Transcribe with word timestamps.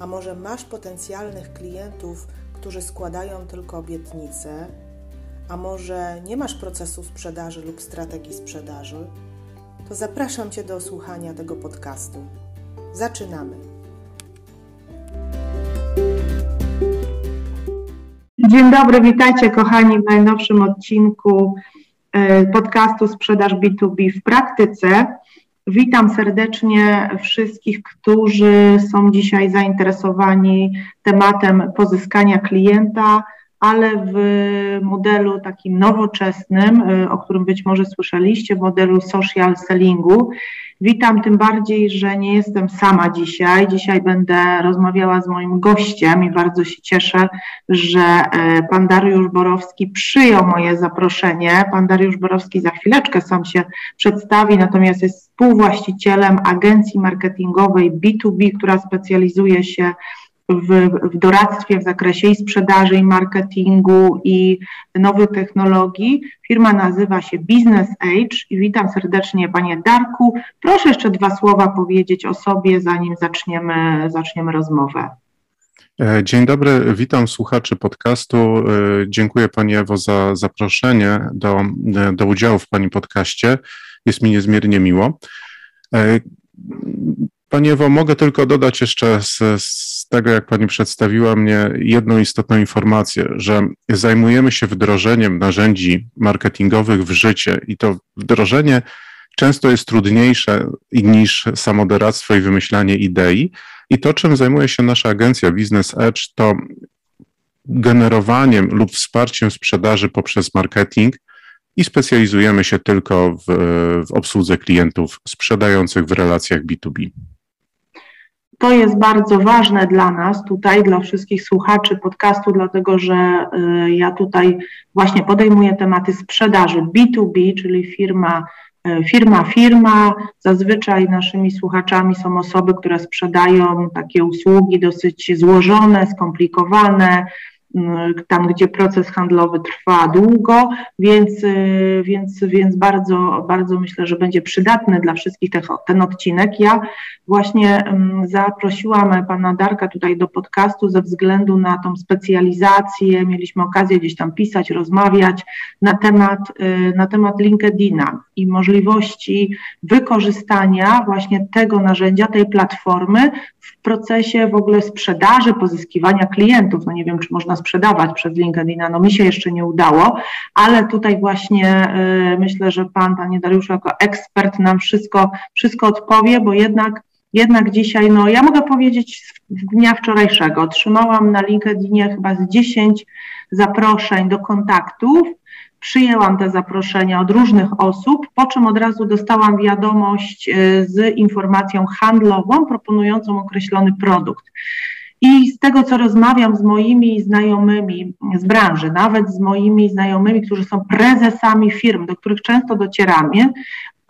a 0.00 0.06
może 0.06 0.34
masz 0.34 0.64
potencjalnych 0.64 1.52
klientów, 1.52 2.26
którzy 2.52 2.82
składają 2.82 3.46
tylko 3.46 3.78
obietnice, 3.78 4.66
a 5.48 5.56
może 5.56 6.20
nie 6.26 6.36
masz 6.36 6.54
procesu 6.54 7.02
sprzedaży 7.02 7.62
lub 7.62 7.80
strategii 7.80 8.34
sprzedaży, 8.34 9.06
to 9.88 9.94
zapraszam 9.94 10.50
Cię 10.50 10.64
do 10.64 10.80
słuchania 10.80 11.34
tego 11.34 11.56
podcastu. 11.56 12.18
Zaczynamy. 12.92 13.56
Dzień 18.38 18.70
dobry, 18.70 19.00
witajcie 19.00 19.50
kochani 19.50 19.98
w 19.98 20.04
najnowszym 20.04 20.62
odcinku 20.62 21.54
e, 22.12 22.46
podcastu 22.46 23.08
Sprzedaż 23.08 23.54
B2B 23.54 24.20
w 24.20 24.22
praktyce. 24.22 25.06
Witam 25.70 26.10
serdecznie 26.10 27.10
wszystkich, 27.22 27.82
którzy 27.82 28.78
są 28.92 29.10
dzisiaj 29.10 29.50
zainteresowani 29.50 30.72
tematem 31.02 31.72
pozyskania 31.76 32.38
klienta, 32.38 33.22
ale 33.60 34.06
w 34.12 34.14
modelu 34.82 35.40
takim 35.40 35.78
nowoczesnym, 35.78 36.90
y, 36.90 37.10
o 37.10 37.18
którym 37.18 37.44
być 37.44 37.64
może 37.64 37.84
słyszeliście, 37.84 38.56
modelu 38.56 39.00
social 39.00 39.56
sellingu. 39.56 40.30
Witam 40.80 41.22
tym 41.22 41.38
bardziej, 41.38 41.90
że 41.90 42.16
nie 42.16 42.34
jestem 42.34 42.68
sama 42.68 43.10
dzisiaj. 43.10 43.68
Dzisiaj 43.68 44.02
będę 44.02 44.62
rozmawiała 44.62 45.20
z 45.20 45.28
moim 45.28 45.60
gościem 45.60 46.24
i 46.24 46.30
bardzo 46.30 46.64
się 46.64 46.82
cieszę, 46.82 47.28
że 47.68 48.00
y, 48.00 48.68
pan 48.70 48.86
Dariusz 48.86 49.28
Borowski 49.28 49.86
przyjął 49.86 50.46
moje 50.46 50.76
zaproszenie. 50.76 51.64
Pan 51.72 51.86
Dariusz 51.86 52.16
Borowski 52.16 52.60
za 52.60 52.70
chwileczkę 52.70 53.20
sam 53.20 53.44
się 53.44 53.64
przedstawi, 53.96 54.58
natomiast 54.58 55.02
jest 55.02 55.20
współwłaścicielem 55.20 56.38
agencji 56.44 57.00
marketingowej 57.00 57.92
B2B, 57.92 58.50
która 58.58 58.78
specjalizuje 58.78 59.64
się 59.64 59.84
w, 59.84 59.94
w 60.50 61.18
doradztwie 61.18 61.78
w 61.78 61.82
zakresie 61.82 62.28
i 62.28 62.36
sprzedaży, 62.36 62.94
i 62.94 63.02
marketingu, 63.02 64.20
i 64.24 64.58
nowych 64.94 65.30
technologii. 65.30 66.20
Firma 66.48 66.72
nazywa 66.72 67.22
się 67.22 67.38
Business 67.38 67.88
Age 68.00 68.36
i 68.50 68.58
witam 68.58 68.88
serdecznie 68.88 69.48
Panie 69.48 69.82
Darku. 69.86 70.34
Proszę 70.62 70.88
jeszcze 70.88 71.10
dwa 71.10 71.36
słowa 71.36 71.68
powiedzieć 71.68 72.26
o 72.26 72.34
sobie, 72.34 72.80
zanim 72.80 73.14
zaczniemy, 73.20 74.10
zaczniemy 74.10 74.52
rozmowę. 74.52 75.10
E, 76.00 76.24
dzień 76.24 76.46
dobry, 76.46 76.94
witam 76.94 77.28
słuchaczy 77.28 77.76
podcastu. 77.76 78.36
E, 78.36 78.62
dziękuję 79.08 79.48
Pani 79.48 79.76
Ewo 79.76 79.96
za 79.96 80.36
zaproszenie 80.36 81.20
do, 81.32 81.60
do 82.12 82.26
udziału 82.26 82.58
w 82.58 82.68
Pani 82.68 82.90
podcaście. 82.90 83.58
Jest 84.06 84.22
mi 84.22 84.30
niezmiernie 84.30 84.80
miło. 84.80 85.18
E, 87.50 87.56
Pani 87.56 87.70
Ewo, 87.70 87.88
mogę 87.88 88.16
tylko 88.16 88.46
dodać 88.46 88.80
jeszcze 88.80 89.22
z, 89.22 89.38
z, 89.62 90.06
tego, 90.08 90.30
jak 90.30 90.46
Pani 90.46 90.66
przedstawiła 90.66 91.36
mnie, 91.36 91.70
jedną 91.78 92.18
istotną 92.18 92.58
informację, 92.58 93.28
że 93.36 93.68
zajmujemy 93.88 94.52
się 94.52 94.66
wdrożeniem 94.66 95.38
narzędzi 95.38 96.08
marketingowych 96.16 97.04
w 97.04 97.10
życie 97.10 97.60
i 97.66 97.76
to 97.76 97.96
wdrożenie 98.16 98.82
często 99.36 99.70
jest 99.70 99.86
trudniejsze 99.86 100.66
niż 100.92 101.44
samodoradztwo 101.54 102.34
i 102.34 102.40
wymyślanie 102.40 102.96
idei. 102.96 103.52
I 103.90 103.98
to, 103.98 104.14
czym 104.14 104.36
zajmuje 104.36 104.68
się 104.68 104.82
nasza 104.82 105.08
agencja 105.08 105.50
Business 105.50 105.94
Edge, 105.98 106.28
to 106.34 106.54
generowaniem 107.64 108.66
lub 108.66 108.92
wsparciem 108.92 109.50
sprzedaży 109.50 110.08
poprzez 110.08 110.54
marketing 110.54 111.16
i 111.76 111.84
specjalizujemy 111.84 112.64
się 112.64 112.78
tylko 112.78 113.36
w, 113.36 113.44
w 114.08 114.12
obsłudze 114.12 114.58
klientów 114.58 115.20
sprzedających 115.28 116.04
w 116.04 116.12
relacjach 116.12 116.60
B2B. 116.62 117.10
To 118.60 118.72
jest 118.72 118.98
bardzo 118.98 119.38
ważne 119.38 119.86
dla 119.86 120.10
nas 120.10 120.44
tutaj, 120.44 120.82
dla 120.82 121.00
wszystkich 121.00 121.42
słuchaczy 121.42 121.96
podcastu, 121.96 122.52
dlatego 122.52 122.98
że 122.98 123.46
y, 123.86 123.90
ja 123.90 124.10
tutaj 124.10 124.58
właśnie 124.94 125.22
podejmuję 125.22 125.76
tematy 125.76 126.12
sprzedaży 126.12 126.82
B2B, 126.96 127.62
czyli 127.62 127.86
firma 127.86 128.44
y, 128.88 129.04
firma, 129.04 129.44
firma. 129.44 130.14
Zazwyczaj 130.38 131.08
naszymi 131.08 131.50
słuchaczami 131.50 132.14
są 132.14 132.38
osoby, 132.38 132.74
które 132.74 132.98
sprzedają 132.98 133.90
takie 133.94 134.24
usługi 134.24 134.80
dosyć 134.80 135.32
złożone, 135.38 136.06
skomplikowane, 136.06 137.26
tam 138.26 138.46
gdzie 138.46 138.68
proces 138.68 139.10
handlowy 139.10 139.60
trwa 139.60 140.08
długo, 140.08 140.68
więc, 140.98 141.44
y, 141.44 142.02
więc, 142.04 142.44
więc 142.44 142.76
bardzo, 142.76 143.44
bardzo 143.48 143.80
myślę, 143.80 144.06
że 144.06 144.16
będzie 144.16 144.42
przydatny 144.42 145.00
dla 145.00 145.14
wszystkich 145.14 145.50
ten, 145.50 145.62
ten 145.86 146.02
odcinek. 146.02 146.60
Ja 146.60 146.80
właśnie 147.28 147.84
mm, 147.84 148.28
zaprosiłam 148.28 149.26
pana 149.26 149.54
Darka 149.54 149.88
tutaj 149.88 150.16
do 150.16 150.28
podcastu 150.28 150.88
ze 150.88 151.02
względu 151.02 151.58
na 151.58 151.78
tą 151.78 151.96
specjalizację. 151.96 153.26
Mieliśmy 153.26 153.62
okazję 153.62 153.98
gdzieś 153.98 154.16
tam 154.16 154.32
pisać, 154.32 154.70
rozmawiać 154.70 155.44
na 155.82 155.94
temat, 155.94 156.40
y, 156.60 156.92
na 156.96 157.06
temat 157.06 157.40
LinkedIna 157.40 158.24
i 158.36 158.46
możliwości 158.46 159.56
wykorzystania 159.82 161.02
właśnie 161.06 161.46
tego 161.52 161.80
narzędzia, 161.80 162.26
tej 162.26 162.46
platformy 162.46 163.30
w 163.60 163.82
procesie 163.82 164.46
w 164.46 164.54
ogóle 164.54 164.82
sprzedaży, 164.82 165.54
pozyskiwania 165.54 166.26
klientów. 166.26 166.86
No 166.86 166.92
nie 166.92 167.04
wiem, 167.04 167.18
czy 167.18 167.28
można 167.30 167.56
sprzedawać 167.56 168.10
przez 168.14 168.36
LinkedIna, 168.36 168.88
no 168.88 169.00
mi 169.00 169.12
się 169.12 169.24
jeszcze 169.24 169.52
nie 169.52 169.64
udało, 169.64 170.16
ale 170.54 170.88
tutaj 170.88 171.20
właśnie 171.20 171.94
y, 172.34 172.38
myślę, 172.38 172.70
że 172.70 172.84
pan, 172.84 173.16
panie 173.16 173.40
Dariuszu, 173.40 173.72
jako 173.72 173.90
ekspert 174.00 174.58
nam 174.58 174.78
wszystko, 174.78 175.30
wszystko 175.54 175.86
odpowie, 175.86 176.40
bo 176.40 176.52
jednak 176.52 177.02
jednak 177.32 177.70
dzisiaj, 177.70 178.10
no 178.10 178.28
ja 178.28 178.42
mogę 178.42 178.62
powiedzieć 178.62 179.32
z 179.50 179.66
dnia 179.72 179.94
wczorajszego, 179.94 180.62
otrzymałam 180.62 181.32
na 181.32 181.42
LinkedInie 181.42 182.08
chyba 182.14 182.34
z 182.34 182.48
10 182.48 183.06
zaproszeń 183.52 184.28
do 184.28 184.38
kontaktów, 184.38 185.28
przyjęłam 185.80 186.38
te 186.38 186.50
zaproszenia 186.50 187.20
od 187.20 187.30
różnych 187.30 187.80
osób, 187.80 188.26
po 188.34 188.46
czym 188.46 188.66
od 188.66 188.78
razu 188.78 189.04
dostałam 189.04 189.56
wiadomość 189.56 190.48
y, 190.48 190.86
z 190.88 191.16
informacją 191.16 191.86
handlową 191.86 192.66
proponującą 192.66 193.38
określony 193.38 193.92
produkt. 194.00 194.44
I 195.20 195.50
z 195.50 195.58
tego, 195.58 195.82
co 195.82 195.96
rozmawiam 195.96 196.56
z 196.56 196.62
moimi 196.62 197.22
znajomymi 197.22 198.14
z 198.38 198.44
branży, 198.44 198.92
nawet 198.92 199.30
z 199.30 199.40
moimi 199.40 199.90
znajomymi, 199.90 200.42
którzy 200.42 200.64
są 200.64 200.84
prezesami 200.84 201.70
firm, 201.70 202.06
do 202.06 202.16
których 202.16 202.42
często 202.42 202.76
docieramy, 202.76 203.52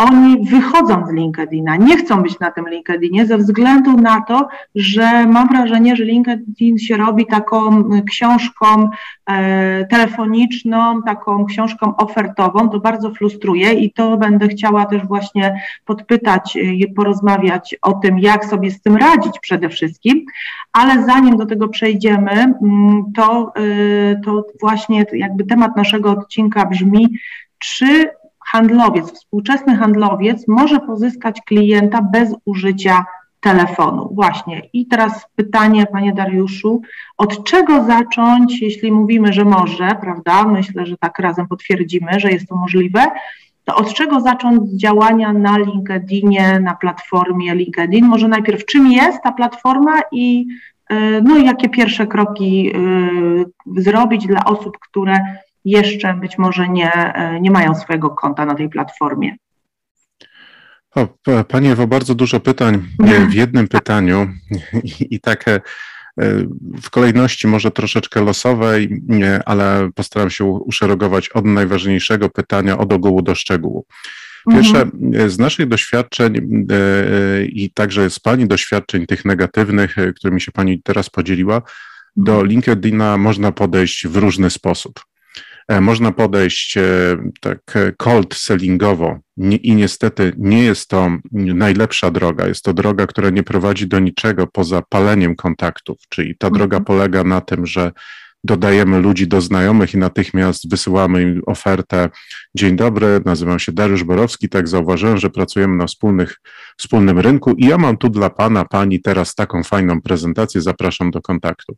oni 0.00 0.44
wychodzą 0.44 1.06
z 1.06 1.12
LinkedIna, 1.12 1.76
nie 1.76 1.96
chcą 1.96 2.22
być 2.22 2.38
na 2.38 2.50
tym 2.50 2.68
LinkedInie 2.68 3.26
ze 3.26 3.38
względu 3.38 3.96
na 3.96 4.20
to, 4.20 4.48
że 4.74 5.26
mam 5.26 5.48
wrażenie, 5.48 5.96
że 5.96 6.04
LinkedIn 6.04 6.78
się 6.78 6.96
robi 6.96 7.26
taką 7.26 7.84
książką 8.10 8.90
e, 9.26 9.84
telefoniczną, 9.84 11.02
taką 11.02 11.44
książką 11.44 11.96
ofertową, 11.96 12.68
to 12.68 12.80
bardzo 12.80 13.10
frustruje 13.10 13.72
i 13.72 13.92
to 13.92 14.16
będę 14.16 14.48
chciała 14.48 14.86
też 14.86 15.06
właśnie 15.06 15.60
podpytać 15.84 16.56
i 16.56 16.92
porozmawiać 16.96 17.76
o 17.82 17.92
tym, 17.92 18.18
jak 18.18 18.44
sobie 18.44 18.70
z 18.70 18.82
tym 18.82 18.96
radzić 18.96 19.38
przede 19.40 19.68
wszystkim, 19.68 20.24
ale 20.72 21.04
zanim 21.04 21.36
do 21.36 21.46
tego 21.46 21.68
przejdziemy, 21.68 22.32
mm, 22.32 23.04
to, 23.16 23.52
e, 23.56 24.20
to 24.24 24.44
właśnie 24.60 25.04
jakby 25.12 25.44
temat 25.44 25.76
naszego 25.76 26.10
odcinka 26.10 26.66
brzmi, 26.66 27.08
czy 27.58 28.19
handlowiec, 28.52 29.12
współczesny 29.12 29.76
handlowiec 29.76 30.48
może 30.48 30.80
pozyskać 30.80 31.40
klienta 31.46 32.02
bez 32.02 32.34
użycia 32.44 33.04
telefonu. 33.40 34.10
Właśnie. 34.14 34.62
I 34.72 34.86
teraz 34.86 35.26
pytanie, 35.36 35.86
panie 35.86 36.12
Dariuszu, 36.12 36.82
od 37.18 37.44
czego 37.44 37.84
zacząć, 37.84 38.62
jeśli 38.62 38.92
mówimy, 38.92 39.32
że 39.32 39.44
może, 39.44 39.96
prawda? 40.00 40.44
Myślę, 40.44 40.86
że 40.86 40.96
tak 40.96 41.18
razem 41.18 41.48
potwierdzimy, 41.48 42.20
że 42.20 42.30
jest 42.30 42.48
to 42.48 42.56
możliwe. 42.56 43.06
To 43.64 43.76
od 43.76 43.94
czego 43.94 44.20
zacząć 44.20 44.70
działania 44.70 45.32
na 45.32 45.58
LinkedInie, 45.58 46.60
na 46.60 46.74
platformie 46.74 47.54
LinkedIn? 47.54 48.06
Może 48.06 48.28
najpierw 48.28 48.64
czym 48.64 48.92
jest 48.92 49.22
ta 49.22 49.32
platforma 49.32 50.00
i 50.12 50.46
y, 50.92 50.94
no, 51.24 51.38
jakie 51.38 51.68
pierwsze 51.68 52.06
kroki 52.06 52.72
y, 52.76 53.82
zrobić 53.82 54.26
dla 54.26 54.44
osób, 54.44 54.78
które 54.78 55.18
jeszcze 55.64 56.14
być 56.14 56.38
może 56.38 56.68
nie, 56.68 56.92
e, 56.92 57.40
nie 57.40 57.50
mają 57.50 57.74
swojego 57.74 58.10
konta 58.10 58.46
na 58.46 58.54
tej 58.54 58.68
platformie. 58.68 59.36
O, 60.94 61.08
Panie 61.48 61.72
Ewo, 61.72 61.86
bardzo 61.86 62.14
dużo 62.14 62.40
pytań 62.40 62.82
w 63.28 63.34
jednym 63.34 63.68
pytaniu 63.68 64.28
i, 64.84 65.14
i 65.14 65.20
takie 65.20 65.60
w 66.82 66.90
kolejności 66.90 67.46
może 67.46 67.70
troszeczkę 67.70 68.24
losowej, 68.24 69.02
ale 69.46 69.90
postaram 69.94 70.30
się 70.30 70.44
uszeregować 70.44 71.28
od 71.28 71.44
najważniejszego 71.44 72.28
pytania, 72.28 72.78
od 72.78 72.92
ogółu 72.92 73.22
do 73.22 73.34
szczegółu. 73.34 73.86
Pierwsze, 74.50 74.80
mhm. 74.80 75.30
z 75.30 75.38
naszych 75.38 75.68
doświadczeń 75.68 76.34
i 77.42 77.70
także 77.74 78.10
z 78.10 78.20
Pani 78.20 78.46
doświadczeń 78.48 79.06
tych 79.06 79.24
negatywnych, 79.24 79.96
którymi 80.16 80.40
się 80.40 80.52
Pani 80.52 80.82
teraz 80.82 81.10
podzieliła, 81.10 81.62
do 82.16 82.32
mhm. 82.32 82.48
LinkedIna 82.48 83.18
można 83.18 83.52
podejść 83.52 84.06
w 84.06 84.16
różny 84.16 84.50
sposób. 84.50 85.00
E, 85.70 85.80
można 85.80 86.12
podejść 86.12 86.76
e, 86.76 86.82
tak 87.40 87.58
e, 87.74 87.92
cold 87.92 88.34
sellingowo 88.34 89.18
i 89.62 89.74
niestety 89.74 90.32
nie 90.38 90.62
jest 90.62 90.88
to 90.88 91.10
najlepsza 91.32 92.10
droga. 92.10 92.46
Jest 92.46 92.64
to 92.64 92.72
droga, 92.72 93.06
która 93.06 93.30
nie 93.30 93.42
prowadzi 93.42 93.88
do 93.88 93.98
niczego 93.98 94.46
poza 94.46 94.82
paleniem 94.88 95.36
kontaktów, 95.36 95.98
czyli 96.08 96.36
ta 96.38 96.50
droga 96.50 96.76
mhm. 96.76 96.84
polega 96.84 97.24
na 97.24 97.40
tym, 97.40 97.66
że 97.66 97.92
dodajemy 98.44 99.00
ludzi 99.00 99.28
do 99.28 99.40
znajomych 99.40 99.94
i 99.94 99.98
natychmiast 99.98 100.70
wysyłamy 100.70 101.22
im 101.22 101.42
ofertę. 101.46 102.08
Dzień 102.54 102.76
dobry, 102.76 103.20
nazywam 103.24 103.58
się 103.58 103.72
Dariusz 103.72 104.04
Borowski, 104.04 104.48
tak 104.48 104.68
zauważyłem, 104.68 105.18
że 105.18 105.30
pracujemy 105.30 105.76
na 105.76 105.86
wspólnych, 105.86 106.36
wspólnym 106.78 107.18
rynku 107.18 107.52
i 107.52 107.66
ja 107.66 107.78
mam 107.78 107.96
tu 107.96 108.08
dla 108.08 108.30
pana, 108.30 108.64
pani 108.64 109.00
teraz 109.00 109.34
taką 109.34 109.62
fajną 109.62 110.02
prezentację, 110.02 110.60
zapraszam 110.60 111.10
do 111.10 111.22
kontaktu. 111.22 111.76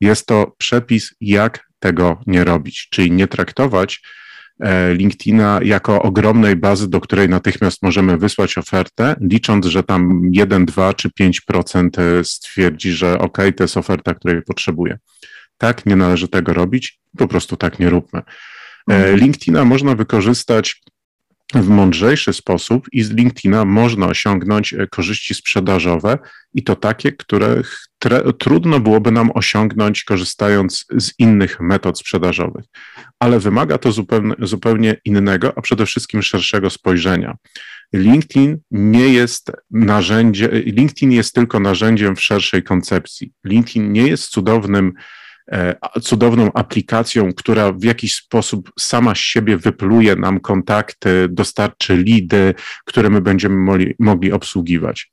Jest 0.00 0.26
to 0.26 0.54
przepis, 0.58 1.14
jak 1.20 1.67
tego 1.78 2.20
nie 2.26 2.44
robić, 2.44 2.88
czyli 2.90 3.10
nie 3.10 3.26
traktować 3.26 4.02
e, 4.60 4.94
LinkedIna 4.94 5.60
jako 5.62 6.02
ogromnej 6.02 6.56
bazy, 6.56 6.90
do 6.90 7.00
której 7.00 7.28
natychmiast 7.28 7.82
możemy 7.82 8.18
wysłać 8.18 8.58
ofertę, 8.58 9.16
licząc, 9.20 9.66
że 9.66 9.82
tam 9.82 10.30
1, 10.32 10.66
2 10.66 10.94
czy 10.94 11.08
5% 11.08 12.24
stwierdzi, 12.24 12.92
że 12.92 13.18
OK, 13.18 13.38
to 13.56 13.64
jest 13.64 13.76
oferta, 13.76 14.14
której 14.14 14.42
potrzebuję. 14.42 14.98
Tak, 15.58 15.86
nie 15.86 15.96
należy 15.96 16.28
tego 16.28 16.52
robić, 16.52 16.98
po 17.18 17.28
prostu 17.28 17.56
tak 17.56 17.78
nie 17.78 17.90
róbmy. 17.90 18.20
E, 18.20 18.94
mhm. 18.94 19.16
LinkedIna 19.16 19.64
można 19.64 19.94
wykorzystać 19.94 20.82
w 21.54 21.68
mądrzejszy 21.68 22.32
sposób 22.32 22.86
i 22.92 23.02
z 23.02 23.10
LinkedIna 23.10 23.64
można 23.64 24.06
osiągnąć 24.06 24.74
e, 24.74 24.86
korzyści 24.86 25.34
sprzedażowe 25.34 26.18
i 26.54 26.64
to 26.64 26.76
takie, 26.76 27.12
których 27.12 27.88
trudno 28.38 28.80
byłoby 28.80 29.10
nam 29.10 29.30
osiągnąć 29.34 30.04
korzystając 30.04 30.86
z 30.98 31.12
innych 31.18 31.60
metod 31.60 31.98
sprzedażowych. 31.98 32.64
Ale 33.18 33.40
wymaga 33.40 33.78
to 33.78 33.92
zupełnie, 33.92 34.34
zupełnie 34.38 34.96
innego, 35.04 35.52
a 35.56 35.60
przede 35.60 35.86
wszystkim 35.86 36.22
szerszego 36.22 36.70
spojrzenia. 36.70 37.36
LinkedIn 37.92 38.58
nie 38.70 39.08
jest 39.08 39.52
narzędziem, 39.70 40.50
LinkedIn 40.52 41.12
jest 41.12 41.34
tylko 41.34 41.60
narzędziem 41.60 42.16
w 42.16 42.22
szerszej 42.22 42.62
koncepcji. 42.62 43.32
LinkedIn 43.44 43.92
nie 43.92 44.06
jest 44.06 44.30
cudownym 44.30 44.92
cudowną 46.02 46.52
aplikacją, 46.52 47.32
która 47.32 47.72
w 47.72 47.82
jakiś 47.82 48.14
sposób 48.14 48.72
sama 48.78 49.14
z 49.14 49.18
siebie 49.18 49.56
wypluje 49.56 50.16
nam 50.16 50.40
kontakty, 50.40 51.28
dostarczy 51.30 51.96
lidy, 51.96 52.54
które 52.84 53.10
my 53.10 53.20
będziemy 53.20 53.56
mogli, 53.56 53.94
mogli 53.98 54.32
obsługiwać. 54.32 55.10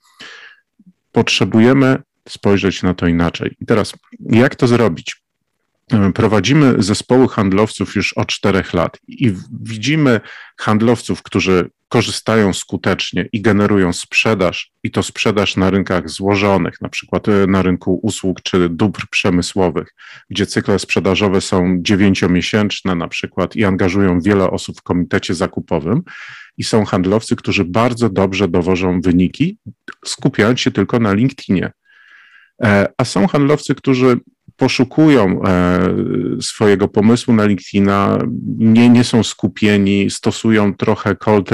Potrzebujemy 1.12 1.98
spojrzeć 2.30 2.84
na 2.84 2.94
to 2.94 3.08
inaczej. 3.08 3.56
I 3.62 3.66
teraz, 3.66 3.94
jak 4.20 4.56
to 4.56 4.68
zrobić? 4.68 5.16
Prowadzimy 6.14 6.76
zespoły 6.78 7.28
handlowców 7.28 7.96
już 7.96 8.14
od 8.14 8.28
czterech 8.28 8.74
lat 8.74 8.98
i 9.08 9.34
widzimy 9.62 10.22
handlowców, 10.58 11.24
którzy 11.24 11.70
korzystają 11.90 12.54
skutecznie 12.54 13.30
i 13.32 13.42
generują 13.42 13.94
sprzedaż, 13.94 14.72
i 14.84 14.92
to 14.92 15.04
sprzedaż 15.04 15.58
na 15.58 15.70
rynkach 15.70 16.10
złożonych, 16.10 16.82
na 16.82 16.90
przykład 16.90 17.30
e, 17.30 17.48
na 17.48 17.62
rynku 17.62 18.00
usług 18.04 18.42
czy 18.42 18.70
dóbr 18.70 19.08
przemysłowych, 19.10 19.96
gdzie 20.30 20.46
cykle 20.46 20.80
sprzedażowe 20.80 21.42
są 21.42 21.78
dziewięciomiesięczne 21.82 22.96
na 22.96 23.08
przykład 23.08 23.56
i 23.56 23.66
angażują 23.66 24.22
wiele 24.22 24.50
osób 24.50 24.80
w 24.80 24.84
komitecie 24.84 25.34
zakupowym. 25.34 26.02
I 26.58 26.64
są 26.64 26.86
handlowcy, 26.86 27.36
którzy 27.36 27.66
bardzo 27.66 28.10
dobrze 28.10 28.48
dowożą 28.48 29.02
wyniki, 29.02 29.58
skupiając 30.06 30.60
się 30.60 30.72
tylko 30.72 31.00
na 31.00 31.14
LinkedInie. 31.14 31.72
E, 32.64 32.88
a 32.98 33.06
są 33.06 33.28
handlowcy, 33.28 33.76
którzy 33.76 34.18
poszukują 34.57 35.44
e, 35.44 35.80
swojego 36.42 36.88
pomysłu 36.88 37.34
na 37.34 37.46
LinkedIna, 37.46 38.19
nie, 38.57 38.90
nie 38.90 39.04
są 39.04 39.24
skupieni, 39.24 40.10
stosują 40.10 40.74
trochę 40.74 41.16
cold, 41.16 41.50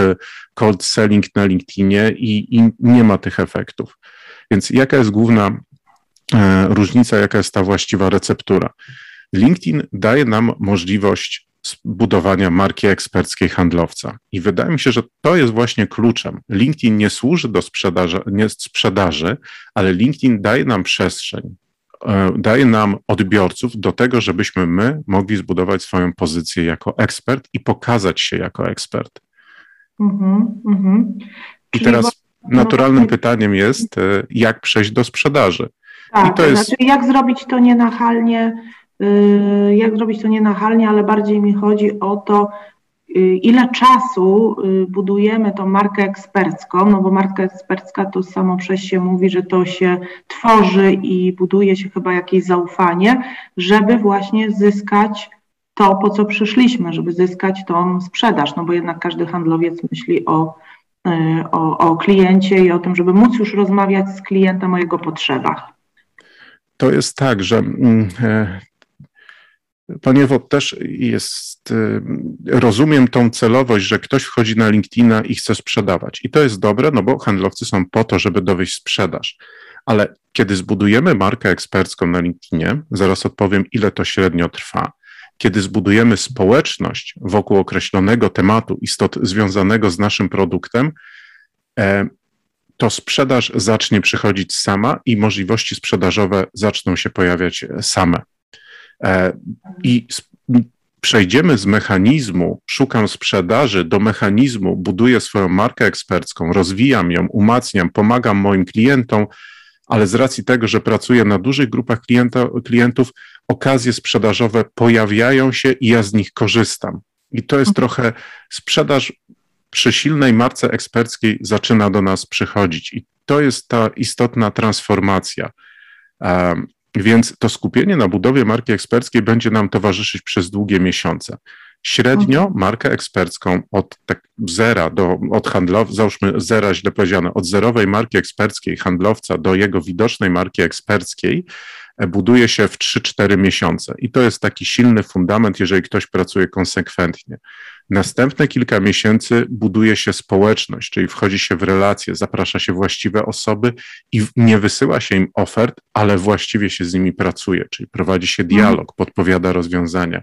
cold 0.54 0.84
selling 0.84 1.26
na 1.36 1.46
LinkedInie 1.46 2.14
i, 2.18 2.56
i 2.56 2.70
nie 2.80 3.04
ma 3.04 3.18
tych 3.18 3.40
efektów. 3.40 3.98
Więc 4.52 4.70
jaka 4.70 4.98
jest 4.98 5.10
główna 5.10 5.62
e, 6.34 6.68
różnica, 6.68 7.18
jaka 7.18 7.38
jest 7.38 7.54
ta 7.54 7.64
właściwa 7.64 8.10
receptura? 8.10 8.70
LinkedIn 9.34 9.84
daje 9.94 10.26
nam 10.26 10.52
możliwość 10.60 11.48
budowania 11.86 12.50
marki 12.50 12.88
eksperckiej 12.88 13.50
handlowca. 13.50 14.18
I 14.32 14.42
wydaje 14.42 14.72
mi 14.72 14.80
się, 14.80 14.92
że 14.92 15.04
to 15.22 15.36
jest 15.36 15.54
właśnie 15.54 15.88
kluczem. 15.88 16.40
LinkedIn 16.50 16.98
nie 16.98 17.10
służy 17.10 17.48
do 17.48 17.62
sprzedaży, 17.62 18.22
nie 18.26 18.50
sprzedaży, 18.50 19.38
ale 19.74 19.94
LinkedIn 19.94 20.42
daje 20.42 20.66
nam 20.66 20.84
przestrzeń, 20.84 21.56
daje 22.38 22.66
nam 22.66 22.96
odbiorców 23.08 23.72
do 23.76 23.92
tego, 23.92 24.22
żebyśmy 24.22 24.68
my 24.68 25.02
mogli 25.08 25.38
zbudować 25.38 25.82
swoją 25.82 26.14
pozycję 26.14 26.64
jako 26.64 26.98
ekspert 26.98 27.48
i 27.54 27.60
pokazać 27.60 28.22
się 28.22 28.38
jako 28.38 28.70
ekspert. 28.70 29.20
Mm-hmm, 30.00 30.46
mm-hmm. 30.66 31.06
I 31.74 31.80
teraz 31.80 32.24
naturalnym 32.50 33.08
pytaniem 33.08 33.56
jest, 33.56 33.98
e, 33.98 34.02
jak 34.30 34.62
przejść 34.62 34.92
do 34.92 35.04
sprzedaży. 35.04 35.70
Tak, 36.12 36.32
I 36.32 36.34
to 36.34 36.46
jest... 36.46 36.66
znaczy 36.66 36.84
jak 36.84 37.06
zrobić 37.06 37.46
to 37.46 37.60
nienachalnie, 37.60 38.64
y, 39.04 39.76
jak 39.76 39.98
zrobić 39.98 40.22
to 40.22 40.28
nienachalnie, 40.28 40.90
ale 40.90 41.04
bardziej 41.04 41.42
mi 41.42 41.54
chodzi 41.54 42.00
o 42.00 42.18
to, 42.18 42.50
ile 43.20 43.70
czasu 43.70 44.56
y, 44.66 44.86
budujemy 44.90 45.52
tą 45.52 45.70
markę 45.70 46.04
ekspercką, 46.04 46.90
no 46.90 47.02
bo 47.02 47.12
marka 47.12 47.44
ekspercka 47.44 48.06
to 48.06 48.24
samo 48.24 48.58
przez 48.58 48.80
się 48.80 49.00
mówi, 49.00 49.30
że 49.30 49.44
to 49.44 49.66
się 49.66 49.98
tworzy 50.28 50.94
i 50.94 51.34
buduje 51.34 51.76
się 51.76 51.90
chyba 51.90 52.14
jakieś 52.14 52.44
zaufanie, 52.44 53.24
żeby 53.58 53.98
właśnie 53.98 54.52
zyskać 54.52 55.30
to, 55.74 55.96
po 55.96 56.10
co 56.10 56.26
przyszliśmy, 56.26 56.94
żeby 56.94 57.14
zyskać 57.14 57.66
tą 57.68 58.02
sprzedaż, 58.02 58.56
no 58.56 58.64
bo 58.64 58.74
jednak 58.74 59.00
każdy 59.00 59.26
handlowiec 59.26 59.82
myśli 59.92 60.26
o, 60.26 60.56
y, 61.08 61.12
o, 61.52 61.78
o 61.78 61.98
kliencie 61.98 62.66
i 62.66 62.72
o 62.72 62.80
tym, 62.80 62.96
żeby 62.96 63.14
móc 63.14 63.40
już 63.40 63.54
rozmawiać 63.54 64.10
z 64.10 64.22
klientem 64.22 64.74
o 64.74 64.78
jego 64.78 65.00
potrzebach. 65.00 65.74
To 66.78 66.92
jest 66.92 67.18
tak, 67.18 67.44
że 67.44 67.58
mm, 67.58 68.10
e, 68.24 68.62
Panie 70.02 70.24
Ewo, 70.24 70.40
też 70.40 70.76
jest, 70.90 71.72
y, 71.72 72.02
rozumiem 72.46 73.08
tą 73.08 73.30
celowość, 73.30 73.86
że 73.86 74.00
ktoś 74.00 74.24
wchodzi 74.24 74.56
na 74.56 74.70
LinkedIna 74.70 75.22
i 75.22 75.36
chce 75.36 75.56
sprzedawać. 75.56 76.20
I 76.24 76.30
to 76.30 76.42
jest 76.42 76.60
dobre, 76.60 76.92
no 76.94 77.04
bo 77.04 77.20
handlowcy 77.20 77.66
są 77.66 77.86
po 77.86 78.04
to, 78.04 78.20
żeby 78.20 78.42
dowieść 78.42 78.76
sprzedaż. 78.76 79.38
Ale 79.86 80.16
kiedy 80.32 80.56
zbudujemy 80.56 81.16
markę 81.16 81.50
ekspercką 81.50 82.08
na 82.08 82.20
LinkedInie, 82.20 82.82
zaraz 82.92 83.26
odpowiem, 83.26 83.66
ile 83.72 83.92
to 83.92 84.06
średnio 84.06 84.50
trwa. 84.50 84.92
Kiedy 85.38 85.62
zbudujemy 85.62 86.18
społeczność 86.18 87.14
wokół 87.22 87.58
określonego 87.58 88.30
tematu, 88.30 88.78
istot 88.82 89.18
związanego 89.22 89.92
z 89.92 90.00
naszym 90.00 90.30
produktem, 90.30 90.92
e, 91.80 92.08
to 92.78 92.90
sprzedaż 92.90 93.52
zacznie 93.56 94.02
przychodzić 94.02 94.56
sama 94.56 95.00
i 95.06 95.18
możliwości 95.18 95.76
sprzedażowe 95.76 96.46
zaczną 96.54 96.96
się 96.96 97.10
pojawiać 97.10 97.66
same. 97.82 98.22
E, 99.04 99.34
I 99.84 100.08
przejdziemy 101.02 101.58
z 101.58 101.66
mechanizmu, 101.66 102.62
szukam 102.66 103.08
sprzedaży, 103.08 103.84
do 103.84 104.00
mechanizmu, 104.00 104.78
buduję 104.78 105.22
swoją 105.22 105.50
markę 105.50 105.86
ekspercką, 105.86 106.54
rozwijam 106.54 107.12
ją, 107.12 107.28
umacniam, 107.28 107.90
pomagam 107.90 108.38
moim 108.38 108.66
klientom, 108.66 109.28
ale 109.88 110.08
z 110.08 110.16
racji 110.16 110.44
tego, 110.44 110.68
że 110.68 110.82
pracuję 110.82 111.26
na 111.26 111.40
dużych 111.40 111.70
grupach 111.70 112.02
klienta, 112.02 112.48
klientów, 112.66 113.12
okazje 113.48 113.94
sprzedażowe 113.94 114.66
pojawiają 114.76 115.52
się 115.52 115.72
i 115.72 115.88
ja 115.88 116.04
z 116.04 116.14
nich 116.14 116.34
korzystam. 116.34 117.00
I 117.32 117.44
to 117.44 117.60
jest 117.60 117.70
mhm. 117.70 117.76
trochę 117.76 118.14
sprzedaż 118.50 119.14
przy 119.70 119.94
silnej 119.94 120.34
marce 120.34 120.72
eksperckiej 120.72 121.40
zaczyna 121.42 121.90
do 121.90 122.02
nas 122.02 122.26
przychodzić. 122.26 122.94
I 122.94 123.06
to 123.26 123.42
jest 123.42 123.68
ta 123.68 123.88
istotna 123.96 124.52
transformacja. 124.52 125.50
Więc 126.96 127.38
to 127.40 127.50
skupienie 127.50 127.98
na 127.98 128.08
budowie 128.08 128.46
marki 128.46 128.72
eksperckiej 128.72 129.22
będzie 129.22 129.52
nam 129.52 129.70
towarzyszyć 129.70 130.22
przez 130.22 130.50
długie 130.50 130.80
miesiące. 130.80 131.38
Średnio 131.84 132.40
mhm. 132.40 132.60
markę 132.60 132.92
ekspercką 132.92 133.62
od 133.72 133.98
tak 134.06 134.28
zera 134.48 134.90
do, 134.90 135.20
od 135.32 135.48
handlowca, 135.48 135.96
załóżmy 135.96 136.34
zera 136.36 136.74
źle 136.74 136.92
powiedziane, 136.92 137.34
od 137.34 137.48
zerowej 137.48 137.88
marki 137.88 138.18
eksperckiej 138.18 138.78
handlowca 138.78 139.38
do 139.38 139.56
jego 139.56 139.82
widocznej 139.82 140.30
marki 140.30 140.62
eksperckiej 140.62 141.46
e, 141.98 142.08
buduje 142.08 142.48
się 142.48 142.68
w 142.68 142.78
3-4 142.78 143.38
miesiące. 143.38 143.94
I 143.98 144.12
to 144.12 144.22
jest 144.22 144.40
taki 144.42 144.66
silny 144.66 145.04
fundament, 145.04 145.60
jeżeli 145.60 145.82
ktoś 145.82 146.08
pracuje 146.08 146.48
konsekwentnie. 146.48 147.38
Następne 147.92 148.48
kilka 148.48 148.80
miesięcy 148.80 149.46
buduje 149.50 149.96
się 149.96 150.14
społeczność, 150.14 150.90
czyli 150.90 151.08
wchodzi 151.08 151.40
się 151.40 151.56
w 151.56 151.64
relacje, 151.64 152.16
zaprasza 152.16 152.60
się 152.60 152.74
właściwe 152.74 153.26
osoby 153.26 153.74
i 154.12 154.22
nie 154.36 154.60
wysyła 154.60 155.02
się 155.02 155.16
im 155.16 155.28
ofert, 155.34 155.82
ale 155.94 156.18
właściwie 156.18 156.70
się 156.70 156.86
z 156.86 156.94
nimi 156.94 157.14
pracuje, 157.14 157.66
czyli 157.72 157.90
prowadzi 157.90 158.28
się 158.28 158.44
dialog, 158.44 158.96
podpowiada 158.96 159.54
rozwiązania. 159.54 160.22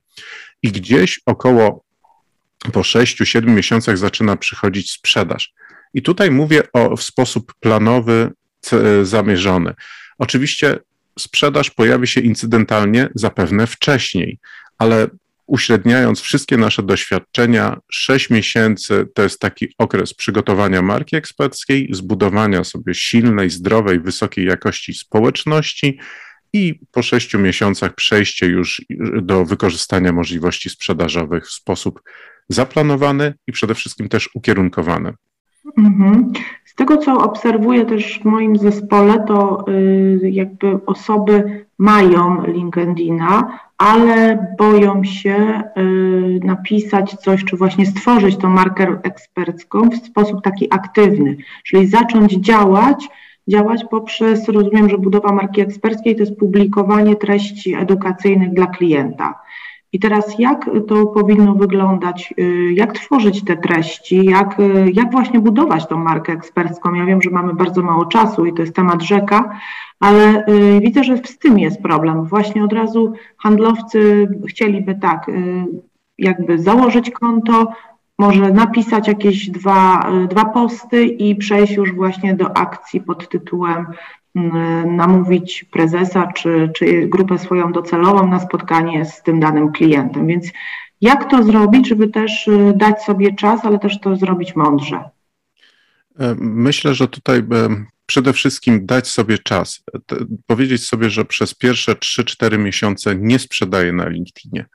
I 0.63 0.73
gdzieś 0.73 1.21
około 1.27 1.85
po 2.73 2.81
6-7 2.81 3.47
miesiącach 3.47 3.99
zaczyna 3.99 4.37
przychodzić 4.37 4.93
sprzedaż. 4.93 5.53
I 5.95 6.03
tutaj 6.03 6.31
mówię 6.31 6.63
o 6.73 6.97
w 6.97 7.03
sposób 7.03 7.55
planowy, 7.61 8.31
zamierzony. 9.03 9.75
Oczywiście 10.19 10.79
sprzedaż 11.19 11.71
pojawi 11.71 12.07
się 12.07 12.21
incydentalnie 12.21 13.09
zapewne 13.15 13.67
wcześniej, 13.67 14.39
ale 14.79 15.09
uśredniając 15.47 16.21
wszystkie 16.21 16.57
nasze 16.57 16.83
doświadczenia, 16.83 17.77
6 17.93 18.31
miesięcy 18.31 19.07
to 19.15 19.23
jest 19.23 19.41
taki 19.41 19.75
okres 19.79 20.15
przygotowania 20.15 20.83
marki 20.83 21.17
eksperckiej, 21.17 21.89
zbudowania 21.93 22.65
sobie 22.65 22.95
silnej, 22.95 23.51
zdrowej, 23.51 24.01
wysokiej 24.01 24.47
jakości 24.47 24.95
społeczności 24.95 25.99
i 26.53 26.81
po 26.93 27.03
6 27.03 27.35
miesiącach 27.35 27.95
przejście 27.95 28.47
już 28.47 28.83
do 29.23 29.45
wykorzystania 29.45 30.13
możliwości 30.13 30.71
sprzedażowych 30.71 31.47
w 31.47 31.53
sposób 31.53 32.03
zaplanowany 32.49 33.35
i 33.47 33.53
przede 33.53 33.75
wszystkim 33.75 34.09
też 34.09 34.31
ukierunkowany. 34.35 35.13
Mhm. 35.79 36.33
Z 36.65 36.75
tego, 36.75 36.97
co 36.97 37.19
obserwuję 37.19 37.87
też 37.87 38.21
w 38.21 38.25
moim 38.25 38.59
zespole, 38.59 39.25
to 39.27 39.65
y, 39.69 40.31
jakby 40.31 40.79
osoby 40.87 41.67
mają 41.79 42.47
LinkedIna, 42.47 43.59
ale 43.79 44.47
boją 44.59 45.05
się 45.05 45.63
y, 45.79 46.41
napisać 46.45 47.15
coś, 47.15 47.45
czy 47.45 47.57
właśnie 47.57 47.87
stworzyć 47.87 48.37
tą 48.37 48.49
markę 48.51 48.99
ekspercką 49.03 49.89
w 49.89 50.07
sposób 50.07 50.43
taki 50.43 50.75
aktywny, 50.75 51.37
czyli 51.65 51.87
zacząć 51.87 52.33
działać, 52.33 53.09
działać 53.49 53.85
poprzez, 53.91 54.49
rozumiem, 54.49 54.89
że 54.89 54.99
budowa 54.99 55.33
marki 55.33 55.61
eksperckiej 55.61 56.17
to 56.17 56.21
jest 56.21 56.39
publikowanie 56.39 57.17
treści 57.17 57.75
edukacyjnych 57.75 58.55
dla 58.55 58.67
klienta. 58.67 59.35
I 59.93 60.01
teraz 60.01 60.39
jak 60.39 60.71
to 60.89 61.07
powinno 61.07 61.55
wyglądać, 61.55 62.35
y, 62.39 62.73
jak 62.73 62.93
tworzyć 62.93 63.45
te 63.45 63.57
treści, 63.57 64.25
jak, 64.25 64.61
y, 64.61 64.91
jak 64.93 65.13
właśnie 65.13 65.41
budować 65.41 65.87
tą 65.87 65.99
markę 65.99 66.33
ekspercką? 66.33 66.95
Ja 66.95 67.05
wiem, 67.05 67.23
że 67.23 67.31
mamy 67.31 67.55
bardzo 67.55 67.83
mało 67.83 68.07
czasu 68.07 68.47
i 68.47 68.55
to 68.55 68.63
jest 68.63 68.75
temat 68.75 69.03
rzeka, 69.03 69.59
ale 70.01 70.47
y, 70.47 70.81
widzę, 70.81 71.05
że 71.05 71.17
z 71.17 71.39
tym 71.39 71.59
jest 71.59 71.83
problem. 71.83 72.25
Właśnie 72.25 72.65
od 72.65 72.73
razu 72.73 73.13
handlowcy 73.39 74.29
chcieliby 74.49 74.95
tak, 74.95 75.31
jakby 76.19 76.59
założyć 76.59 77.11
konto, 77.11 77.73
może 78.19 78.53
napisać 78.53 79.09
jakieś 79.09 79.51
dwa, 79.51 80.11
dwa 80.31 80.45
posty 80.45 81.05
i 81.05 81.37
przejść 81.37 81.73
już 81.73 81.95
właśnie 81.95 82.35
do 82.35 82.57
akcji 82.57 83.01
pod 83.01 83.29
tytułem 83.29 83.87
namówić 84.87 85.65
prezesa 85.65 86.33
czy, 86.33 86.71
czy 86.77 87.07
grupę 87.07 87.39
swoją 87.39 87.73
docelową 87.73 88.29
na 88.29 88.41
spotkanie 88.41 89.05
z 89.05 89.23
tym 89.23 89.41
danym 89.41 89.73
klientem. 89.73 90.27
Więc 90.27 90.47
jak 91.01 91.31
to 91.31 91.43
zrobić, 91.43 91.89
żeby 91.89 92.09
też 92.09 92.49
y, 92.49 92.73
dać 92.77 93.03
sobie 93.03 93.35
czas, 93.35 93.65
ale 93.65 93.79
też 93.79 94.01
to 94.01 94.17
zrobić 94.17 94.57
mądrze? 94.57 95.11
E, 96.19 96.35
myślę, 96.39 96.95
że 96.95 97.09
tutaj 97.09 97.39
e, 97.39 97.45
przede 98.07 98.33
wszystkim 98.33 98.87
dać 98.87 99.09
sobie 99.09 99.39
czas. 99.39 99.83
Powiedzieć 100.47 100.87
sobie, 100.87 101.11
że 101.11 101.25
przez 101.25 101.55
pierwsze 101.55 101.93
3-4 101.93 102.59
miesiące 102.59 103.17
nie 103.17 103.39
sprzedaję 103.39 103.93
na 103.93 104.09
LinkedInie. 104.09 104.67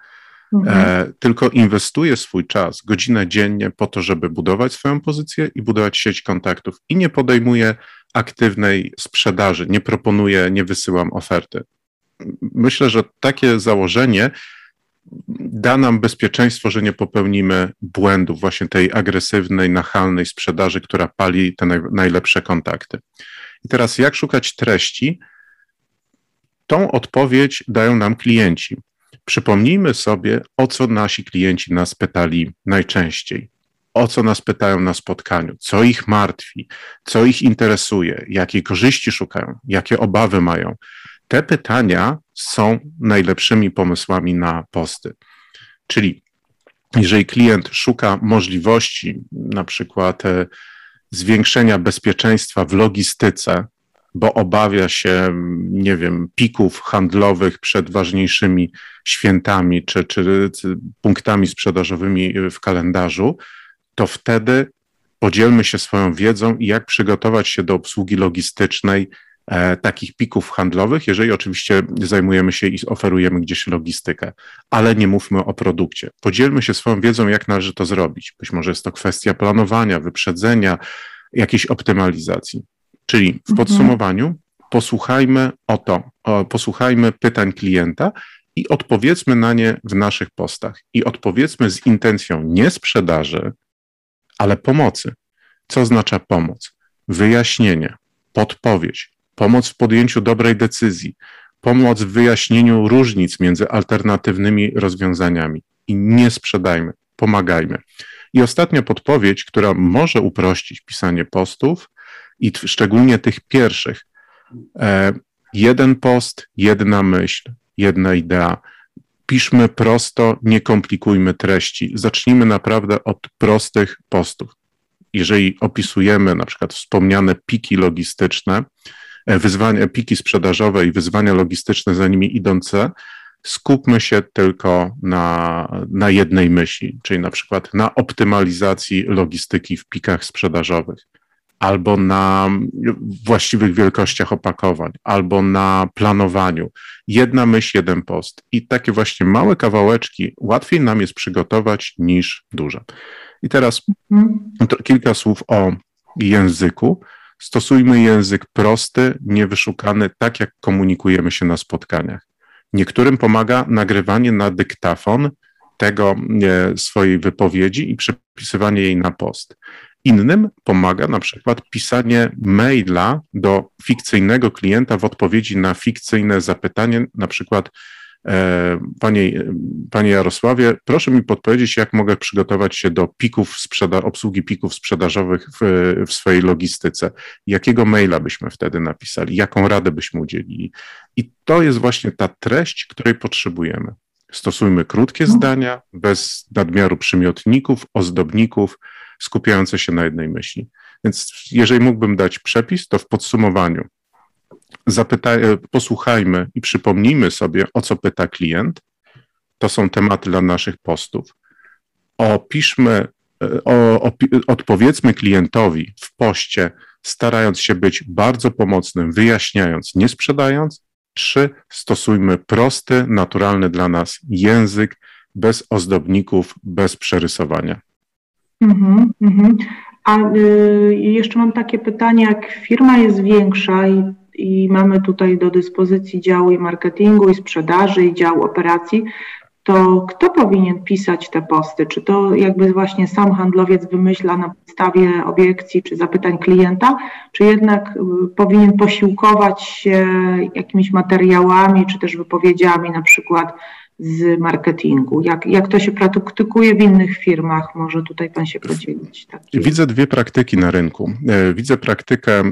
Mhm. 0.54 0.78
E, 0.78 1.14
tylko 1.20 1.50
inwestuję 1.50 2.18
swój 2.18 2.48
czas, 2.48 2.82
godzinę 2.86 3.28
dziennie 3.28 3.72
po 3.72 3.88
to, 3.88 4.02
żeby 4.02 4.30
budować 4.30 4.74
swoją 4.74 5.02
pozycję 5.02 5.50
i 5.56 5.62
budować 5.62 5.98
sieć 5.98 6.22
kontaktów 6.22 6.76
i 6.90 6.96
nie 6.96 7.10
podejmuję 7.10 7.76
aktywnej 8.14 8.94
sprzedaży, 9.00 9.66
nie 9.70 9.82
proponuję, 9.82 10.52
nie 10.52 10.64
wysyłam 10.64 11.14
oferty. 11.14 11.64
Myślę, 12.42 12.90
że 12.90 13.04
takie 13.20 13.60
założenie 13.60 14.32
da 15.40 15.78
nam 15.78 16.00
bezpieczeństwo, 16.00 16.72
że 16.72 16.82
nie 16.82 16.94
popełnimy 16.94 17.72
błędów 17.82 18.40
właśnie 18.40 18.68
tej 18.68 18.92
agresywnej, 18.94 19.70
nachalnej 19.70 20.26
sprzedaży, 20.26 20.82
która 20.82 21.08
pali 21.08 21.56
te 21.56 21.66
naj, 21.66 21.80
najlepsze 21.92 22.42
kontakty. 22.42 23.00
I 23.66 23.70
teraz 23.70 23.98
jak 23.98 24.16
szukać 24.16 24.56
treści? 24.56 25.20
Tą 26.68 26.92
odpowiedź 26.92 27.64
dają 27.68 27.96
nam 27.96 28.16
klienci. 28.16 28.78
Przypomnijmy 29.26 29.94
sobie, 29.94 30.42
o 30.58 30.68
co 30.68 30.88
nasi 30.88 31.24
klienci 31.24 31.74
nas 31.74 31.96
pytali 31.96 32.52
najczęściej. 32.66 33.50
O 33.94 34.08
co 34.08 34.24
nas 34.24 34.42
pytają 34.42 34.80
na 34.80 34.94
spotkaniu, 34.94 35.56
co 35.60 35.84
ich 35.84 36.08
martwi, 36.08 36.68
co 37.04 37.26
ich 37.26 37.42
interesuje, 37.42 38.26
jakie 38.30 38.62
korzyści 38.62 39.12
szukają, 39.12 39.60
jakie 39.68 40.00
obawy 40.00 40.42
mają. 40.42 40.76
Te 41.28 41.44
pytania 41.44 42.18
są 42.34 42.80
najlepszymi 43.00 43.72
pomysłami 43.72 44.34
na 44.34 44.64
posty. 44.72 45.14
Czyli 45.88 46.24
jeżeli 46.96 47.26
klient 47.26 47.70
szuka 47.72 48.20
możliwości, 48.22 49.22
na 49.32 49.64
przykład 49.64 50.26
e, 50.26 50.46
zwiększenia 51.12 51.80
bezpieczeństwa 51.80 52.66
w 52.66 52.74
logistyce, 52.74 53.66
bo 54.16 54.34
obawia 54.34 54.90
się, 54.90 55.34
nie 55.70 55.98
wiem, 55.98 56.28
pików 56.36 56.82
handlowych 56.82 57.60
przed 57.60 57.92
ważniejszymi 57.92 58.72
świętami 59.06 59.86
czy, 59.86 60.04
czy 60.04 60.52
punktami 61.02 61.48
sprzedażowymi 61.48 62.34
w 62.52 62.60
kalendarzu, 62.60 63.38
to 63.96 64.08
wtedy 64.08 64.68
podzielmy 65.20 65.64
się 65.64 65.80
swoją 65.80 66.14
wiedzą 66.14 66.58
i 66.58 66.66
jak 66.66 66.86
przygotować 66.86 67.48
się 67.48 67.64
do 67.64 67.74
obsługi 67.74 68.16
logistycznej 68.16 69.10
e, 69.48 69.78
takich 69.78 70.16
pików 70.16 70.50
handlowych, 70.50 71.08
jeżeli 71.08 71.32
oczywiście 71.32 71.82
zajmujemy 72.02 72.52
się 72.52 72.68
i 72.68 72.86
oferujemy 72.86 73.42
gdzieś 73.42 73.68
logistykę, 73.68 74.32
ale 74.70 74.96
nie 74.96 75.08
mówmy 75.08 75.46
o 75.46 75.54
produkcie. 75.54 76.10
Podzielmy 76.22 76.62
się 76.62 76.74
swoją 76.74 77.02
wiedzą, 77.02 77.28
jak 77.28 77.48
należy 77.48 77.74
to 77.74 77.86
zrobić. 77.86 78.36
Być 78.40 78.52
może 78.52 78.72
jest 78.72 78.84
to 78.84 78.92
kwestia 78.92 79.34
planowania, 79.34 80.00
wyprzedzenia, 80.00 80.78
jakiejś 81.34 81.66
optymalizacji. 81.66 82.64
Czyli 83.06 83.34
w 83.34 83.50
mhm. 83.50 83.58
podsumowaniu 83.58 84.36
posłuchajmy 84.70 85.52
o 85.68 85.78
to, 85.78 86.04
o, 86.24 86.46
posłuchajmy 86.46 87.12
pytań 87.12 87.54
klienta 87.54 88.12
i 88.56 88.68
odpowiedzmy 88.68 89.36
na 89.36 89.54
nie 89.54 89.78
w 89.84 89.96
naszych 89.96 90.30
postach. 90.32 90.82
I 90.94 91.04
odpowiedzmy 91.04 91.70
z 91.70 91.86
intencją 91.86 92.44
nie 92.44 92.70
sprzedaży, 92.70 93.52
ale 94.38 94.58
pomocy. 94.58 95.14
Co 95.68 95.82
oznacza 95.82 96.20
pomoc? 96.20 96.74
Wyjaśnienie, 97.08 97.96
podpowiedź, 98.34 99.12
pomoc 99.36 99.70
w 99.70 99.78
podjęciu 99.78 100.22
dobrej 100.22 100.56
decyzji, 100.56 101.16
pomoc 101.62 102.02
w 102.02 102.12
wyjaśnieniu 102.12 102.88
różnic 102.88 103.40
między 103.40 103.70
alternatywnymi 103.70 104.72
rozwiązaniami. 104.76 105.64
I 105.88 105.96
nie 105.96 106.32
sprzedajmy, 106.32 106.94
pomagajmy. 107.16 107.78
I 108.34 108.42
ostatnia 108.42 108.82
podpowiedź, 108.82 109.44
która 109.44 109.74
może 109.74 110.22
uprościć 110.22 110.82
pisanie 110.82 111.26
postów, 111.26 111.90
i 112.44 112.52
szczególnie 112.66 113.20
tych 113.20 113.40
pierwszych. 113.40 114.06
E, 114.80 115.14
jeden 115.54 115.96
post, 115.96 116.48
jedna 116.58 117.04
myśl, 117.04 117.52
jedna 117.78 118.14
idea 118.14 118.58
piszmy 119.26 119.70
prosto, 119.70 120.40
nie 120.44 120.62
komplikujmy 120.62 121.34
treści. 121.34 121.92
Zacznijmy 121.96 122.46
naprawdę 122.46 123.04
od 123.04 123.28
prostych 123.38 123.98
postów. 124.10 124.52
Jeżeli 125.14 125.58
opisujemy 125.60 126.36
na 126.36 126.46
przykład 126.46 126.74
wspomniane 126.74 127.36
piki 127.46 127.76
logistyczne, 127.76 128.64
e, 129.26 129.40
wyzwania, 129.40 129.88
piki 129.88 130.16
sprzedażowe 130.16 130.86
i 130.86 130.92
wyzwania 130.92 131.34
logistyczne 131.34 131.96
za 131.96 132.08
nimi 132.08 132.38
idące, 132.38 132.92
skupmy 133.44 134.02
się 134.02 134.22
tylko 134.34 134.96
na, 135.02 135.68
na 135.90 136.10
jednej 136.10 136.50
myśli, 136.50 137.00
czyli 137.04 137.20
na 137.20 137.32
przykład 137.32 137.74
na 137.74 137.96
optymalizacji 137.96 139.04
logistyki 139.04 139.78
w 139.78 139.86
pikach 139.86 140.26
sprzedażowych 140.26 141.13
albo 141.60 141.98
na 141.98 142.50
właściwych 143.26 143.74
wielkościach 143.74 144.34
opakowań, 144.34 144.92
albo 145.04 145.42
na 145.42 145.88
planowaniu. 145.94 146.72
Jedna 147.08 147.46
myśl, 147.46 147.78
jeden 147.78 148.02
post. 148.02 148.44
I 148.52 148.68
takie 148.68 148.92
właśnie 148.92 149.26
małe 149.26 149.56
kawałeczki 149.56 150.34
łatwiej 150.42 150.80
nam 150.80 151.02
jest 151.02 151.14
przygotować 151.14 151.94
niż 151.98 152.44
duże. 152.52 152.82
I 153.44 153.50
teraz 153.50 153.82
kilka 154.84 155.14
słów 155.14 155.44
o 155.48 155.72
języku. 156.20 157.02
Stosujmy 157.40 158.02
język 158.02 158.46
prosty, 158.54 159.18
niewyszukany, 159.26 160.10
tak 160.18 160.40
jak 160.40 160.52
komunikujemy 160.62 161.32
się 161.32 161.46
na 161.46 161.58
spotkaniach. 161.58 162.28
Niektórym 162.74 163.18
pomaga 163.18 163.66
nagrywanie 163.68 164.32
na 164.32 164.52
dyktafon 164.52 165.30
tego 165.78 166.16
swojej 166.76 167.20
wypowiedzi 167.20 167.92
i 167.92 167.96
przepisywanie 167.96 168.82
jej 168.82 168.98
na 168.98 169.12
post. 169.12 169.58
Innym 170.06 170.50
pomaga 170.64 171.08
na 171.08 171.20
przykład 171.20 171.70
pisanie 171.70 172.32
maila 172.42 173.22
do 173.34 173.70
fikcyjnego 173.84 174.52
klienta 174.52 174.98
w 174.98 175.06
odpowiedzi 175.06 175.58
na 175.58 175.74
fikcyjne 175.74 176.42
zapytanie, 176.42 177.06
na 177.16 177.28
przykład 177.28 177.70
E, 178.28 178.80
panie, 179.00 179.44
panie 179.92 180.10
Jarosławie, 180.10 180.76
proszę 180.86 181.12
mi 181.12 181.24
podpowiedzieć, 181.24 181.78
jak 181.78 181.94
mogę 181.94 182.18
przygotować 182.18 182.78
się 182.78 182.92
do 182.92 183.08
pików 183.08 183.58
sprzeda- 183.58 184.04
obsługi 184.04 184.44
pików 184.44 184.74
sprzedażowych 184.74 185.48
w, 185.62 185.94
w 186.08 186.14
swojej 186.14 186.42
logistyce. 186.42 187.12
Jakiego 187.48 187.86
maila 187.86 188.20
byśmy 188.20 188.50
wtedy 188.50 188.80
napisali? 188.80 189.36
Jaką 189.36 189.68
radę 189.68 189.92
byśmy 189.92 190.22
udzielili? 190.22 190.72
I 191.18 191.32
to 191.44 191.62
jest 191.62 191.78
właśnie 191.78 192.12
ta 192.12 192.28
treść, 192.28 192.86
której 192.90 193.16
potrzebujemy. 193.16 193.94
Stosujmy 194.32 194.86
krótkie 194.86 195.24
mhm. 195.24 195.40
zdania, 195.40 195.82
bez 195.94 196.48
nadmiaru 196.56 196.98
przymiotników, 196.98 197.86
ozdobników, 197.94 198.80
skupiające 199.20 199.80
się 199.80 199.92
na 199.92 200.04
jednej 200.04 200.30
myśli. 200.30 200.68
Więc 201.04 201.32
jeżeli 201.52 201.80
mógłbym 201.80 202.16
dać 202.16 202.40
przepis, 202.40 202.88
to 202.88 203.00
w 203.00 203.08
podsumowaniu 203.08 203.88
zapytaj, 204.88 205.44
e, 205.44 205.58
posłuchajmy 205.58 206.48
i 206.56 206.62
przypomnijmy 206.62 207.32
sobie, 207.32 207.66
o 207.74 207.82
co 207.82 207.96
pyta 207.96 208.28
klient. 208.28 208.82
To 209.58 209.70
są 209.70 209.90
tematy 209.90 210.30
dla 210.30 210.42
naszych 210.42 210.76
postów. 210.78 211.36
Opiszmy, 212.18 213.08
e, 213.44 213.64
o, 213.66 214.12
odpowiedzmy 214.48 215.14
klientowi 215.14 215.94
w 216.02 216.16
poście, 216.16 216.72
starając 217.02 217.60
się 217.60 217.76
być 217.76 218.04
bardzo 218.08 218.52
pomocnym, 218.52 219.12
wyjaśniając, 219.12 219.96
nie 219.96 220.10
sprzedając. 220.10 220.84
Trzy, 221.14 221.50
stosujmy 221.70 222.38
prosty, 222.38 223.06
naturalny 223.08 223.70
dla 223.70 223.90
nas 223.90 224.20
język, 224.30 225.00
bez 225.36 225.64
ozdobników, 225.70 226.56
bez 226.64 226.96
przerysowania. 226.96 227.82
Mm 228.64 229.12
-hmm, 229.22 229.54
A 230.04 230.18
y, 230.36 230.96
jeszcze 231.00 231.40
mam 231.40 231.52
takie 231.52 231.80
pytanie, 231.80 232.26
jak 232.26 232.52
firma 232.52 232.98
jest 232.98 233.22
większa 233.22 233.88
i 233.88 234.04
i 234.36 234.68
mamy 234.72 235.02
tutaj 235.02 235.38
do 235.38 235.50
dyspozycji 235.50 236.22
dział 236.22 236.52
i 236.52 236.58
marketingu, 236.58 237.30
i 237.30 237.36
sprzedaży, 237.36 238.06
i 238.06 238.14
dział 238.14 238.42
operacji, 238.42 239.04
to 239.64 240.06
kto 240.10 240.30
powinien 240.30 240.84
pisać 240.84 241.30
te 241.30 241.42
posty? 241.42 241.86
Czy 241.86 242.02
to 242.02 242.36
jakby 242.36 242.74
właśnie 242.74 243.08
sam 243.08 243.34
handlowiec 243.34 243.90
wymyśla 243.92 244.38
na 244.38 244.50
podstawie 244.50 245.26
obiekcji 245.26 245.84
czy 245.84 245.96
zapytań 245.96 246.38
klienta, 246.38 246.98
czy 247.32 247.44
jednak 247.44 247.98
y, 247.98 248.28
powinien 248.36 248.78
posiłkować 248.78 249.62
się 249.64 250.08
jakimiś 250.56 250.92
materiałami, 250.92 251.86
czy 251.86 252.00
też 252.00 252.18
wypowiedziami 252.18 252.92
na 252.92 253.02
przykład 253.02 253.54
z 254.04 254.40
marketingu? 254.40 255.22
Jak, 255.22 255.46
jak 255.46 255.68
to 255.68 255.80
się 255.80 255.92
praktykuje 255.92 256.76
w 256.76 256.82
innych 256.82 257.18
firmach? 257.18 257.76
Może 257.76 258.04
tutaj 258.04 258.30
Pan 258.30 258.46
się 258.46 258.60
podzielić. 258.60 259.26
Taki. 259.26 259.60
Widzę 259.60 259.88
dwie 259.88 260.08
praktyki 260.08 260.58
na 260.58 260.72
rynku. 260.72 261.12
E, 261.30 261.54
widzę 261.54 261.78
praktykę, 261.78 262.40
e, 262.40 262.44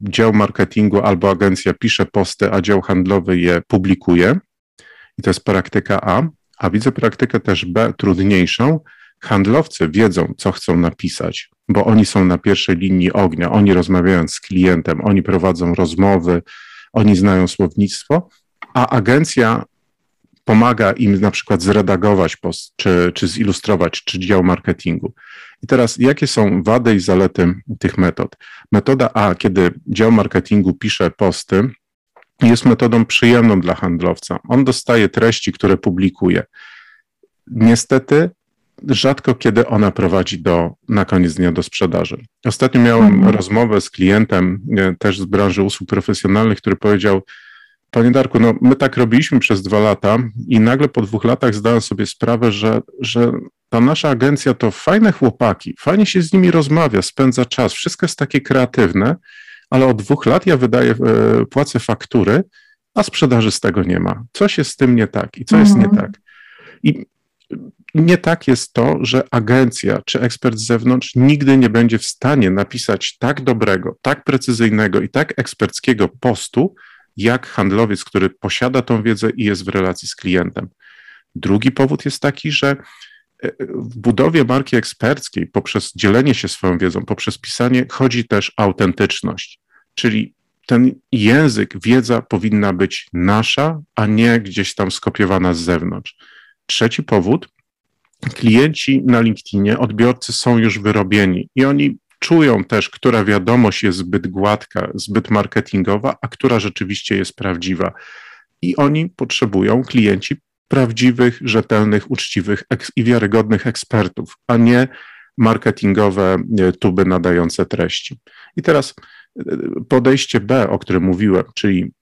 dział 0.00 0.32
marketingu 0.32 1.00
albo 1.00 1.30
agencja 1.30 1.74
pisze 1.74 2.06
posty, 2.06 2.52
a 2.52 2.60
dział 2.60 2.80
handlowy 2.80 3.38
je 3.38 3.62
publikuje. 3.66 4.38
I 5.18 5.22
to 5.22 5.30
jest 5.30 5.44
praktyka 5.44 6.00
A. 6.00 6.22
A 6.58 6.70
widzę 6.70 6.92
praktykę 6.92 7.40
też 7.40 7.64
B, 7.64 7.92
trudniejszą. 7.98 8.80
Handlowcy 9.20 9.88
wiedzą, 9.88 10.34
co 10.36 10.52
chcą 10.52 10.76
napisać, 10.76 11.50
bo 11.68 11.84
oni 11.84 12.06
są 12.06 12.24
na 12.24 12.38
pierwszej 12.38 12.76
linii 12.76 13.12
ognia, 13.12 13.52
oni 13.52 13.72
rozmawiają 13.72 14.28
z 14.28 14.40
klientem, 14.40 15.00
oni 15.04 15.22
prowadzą 15.22 15.74
rozmowy, 15.74 16.42
oni 16.92 17.16
znają 17.16 17.48
słownictwo, 17.48 18.28
a 18.74 18.88
agencja 18.88 19.64
pomaga 20.46 20.92
im 20.92 21.20
na 21.20 21.30
przykład 21.30 21.62
zredagować 21.62 22.36
post, 22.36 22.72
czy, 22.76 23.12
czy 23.14 23.28
zilustrować, 23.28 24.04
czy 24.04 24.18
dział 24.18 24.44
marketingu. 24.44 25.12
I 25.62 25.66
teraz, 25.66 25.96
jakie 25.98 26.26
są 26.26 26.62
wady 26.62 26.94
i 26.94 27.00
zalety 27.00 27.54
tych 27.78 27.98
metod? 27.98 28.36
Metoda 28.72 29.10
A, 29.14 29.34
kiedy 29.34 29.70
dział 29.86 30.12
marketingu 30.12 30.74
pisze 30.74 31.10
posty, 31.10 31.70
jest 32.42 32.64
metodą 32.64 33.04
przyjemną 33.04 33.60
dla 33.60 33.74
handlowca. 33.74 34.38
On 34.48 34.64
dostaje 34.64 35.08
treści, 35.08 35.52
które 35.52 35.76
publikuje. 35.76 36.42
Niestety, 37.46 38.30
rzadko 38.88 39.34
kiedy 39.34 39.66
ona 39.66 39.90
prowadzi 39.90 40.42
do, 40.42 40.70
na 40.88 41.04
koniec 41.04 41.34
dnia 41.34 41.52
do 41.52 41.62
sprzedaży. 41.62 42.24
Ostatnio 42.44 42.80
miałem 42.80 43.14
mhm. 43.14 43.34
rozmowę 43.34 43.80
z 43.80 43.90
klientem, 43.90 44.60
e, 44.76 44.94
też 44.98 45.20
z 45.20 45.24
branży 45.24 45.62
usług 45.62 45.88
profesjonalnych, 45.88 46.58
który 46.58 46.76
powiedział, 46.76 47.22
Panie 47.90 48.10
Darku, 48.10 48.40
no 48.40 48.54
my 48.60 48.76
tak 48.76 48.96
robiliśmy 48.96 49.40
przez 49.40 49.62
dwa 49.62 49.78
lata 49.78 50.18
i 50.48 50.60
nagle 50.60 50.88
po 50.88 51.02
dwóch 51.02 51.24
latach 51.24 51.54
zdałem 51.54 51.80
sobie 51.80 52.06
sprawę, 52.06 52.52
że, 52.52 52.80
że 53.00 53.32
ta 53.68 53.80
nasza 53.80 54.08
agencja 54.08 54.54
to 54.54 54.70
fajne 54.70 55.12
chłopaki, 55.12 55.74
fajnie 55.78 56.06
się 56.06 56.22
z 56.22 56.32
nimi 56.32 56.50
rozmawia, 56.50 57.02
spędza 57.02 57.44
czas, 57.44 57.72
wszystko 57.72 58.06
jest 58.06 58.18
takie 58.18 58.40
kreatywne, 58.40 59.16
ale 59.70 59.86
od 59.86 60.02
dwóch 60.02 60.26
lat 60.26 60.46
ja 60.46 60.56
wydaję, 60.56 60.90
e, 60.90 61.46
płacę 61.46 61.78
faktury, 61.78 62.42
a 62.94 63.02
sprzedaży 63.02 63.50
z 63.50 63.60
tego 63.60 63.82
nie 63.82 64.00
ma. 64.00 64.24
Coś 64.32 64.58
jest 64.58 64.70
z 64.70 64.76
tym 64.76 64.96
nie 64.96 65.06
tak 65.06 65.38
i 65.38 65.44
co 65.44 65.56
jest 65.56 65.76
nie 65.76 65.84
mhm. 65.84 66.02
tak. 66.02 66.20
I 66.82 67.06
nie 67.94 68.18
tak 68.18 68.48
jest 68.48 68.72
to, 68.72 68.98
że 69.00 69.22
agencja 69.30 70.02
czy 70.06 70.20
ekspert 70.20 70.58
z 70.58 70.66
zewnątrz 70.66 71.14
nigdy 71.14 71.56
nie 71.56 71.70
będzie 71.70 71.98
w 71.98 72.06
stanie 72.06 72.50
napisać 72.50 73.18
tak 73.18 73.40
dobrego, 73.40 73.96
tak 74.02 74.24
precyzyjnego 74.24 75.00
i 75.00 75.08
tak 75.08 75.34
eksperckiego 75.36 76.08
postu, 76.08 76.74
jak 77.16 77.46
handlowiec, 77.46 78.04
który 78.04 78.30
posiada 78.30 78.82
tą 78.82 79.02
wiedzę 79.02 79.30
i 79.30 79.44
jest 79.44 79.64
w 79.64 79.68
relacji 79.68 80.08
z 80.08 80.16
klientem. 80.16 80.68
Drugi 81.34 81.72
powód 81.72 82.04
jest 82.04 82.22
taki, 82.22 82.50
że 82.52 82.76
e, 83.42 83.50
w 83.68 83.98
budowie 83.98 84.44
marki 84.44 84.76
eksperckiej, 84.76 85.46
poprzez 85.46 85.92
dzielenie 85.96 86.34
się 86.34 86.48
swoją 86.48 86.78
wiedzą, 86.78 87.04
poprzez 87.04 87.38
pisanie, 87.38 87.86
chodzi 87.90 88.28
też 88.28 88.52
autentyczność. 88.56 89.60
Czyli 89.94 90.34
ten 90.66 90.94
język, 91.12 91.74
wiedza 91.82 92.22
powinna 92.22 92.72
być 92.72 93.08
nasza, 93.12 93.80
a 93.94 94.06
nie 94.06 94.40
gdzieś 94.40 94.74
tam 94.74 94.90
skopiowana 94.90 95.54
z 95.54 95.58
zewnątrz. 95.58 96.16
Trzeci 96.66 97.02
powód, 97.02 97.48
klienci 98.34 99.02
na 99.04 99.20
LinkedInie, 99.20 99.78
odbiorcy 99.78 100.32
są 100.32 100.58
już 100.58 100.78
wyrobieni 100.78 101.48
i 101.54 101.64
oni 101.64 101.98
czują 102.26 102.64
też, 102.64 102.90
która 102.90 103.24
wiadomość 103.24 103.82
jest 103.82 103.98
zbyt 103.98 104.26
gładka, 104.26 104.90
zbyt 104.94 105.30
marketingowa, 105.30 106.16
a 106.22 106.28
która 106.28 106.60
rzeczywiście 106.60 107.16
jest 107.16 107.36
prawdziwa. 107.36 107.92
I 108.62 108.76
oni 108.76 109.08
potrzebują, 109.08 109.82
klienci, 109.82 110.36
prawdziwych, 110.68 111.38
rzetelnych, 111.40 112.10
uczciwych 112.10 112.64
i 112.96 113.04
wiarygodnych 113.04 113.66
ekspertów, 113.66 114.36
a 114.46 114.56
nie 114.56 114.88
marketingowe 115.38 116.36
e, 116.58 116.72
tuby 116.72 117.04
nadające 117.04 117.66
treści. 117.66 118.18
I 118.56 118.62
teraz 118.62 118.94
e, 119.38 119.42
podejście 119.88 120.40
B, 120.40 120.70
o 120.70 120.78
którym 120.78 121.02
mówiłem, 121.02 121.44
czyli 121.54 121.92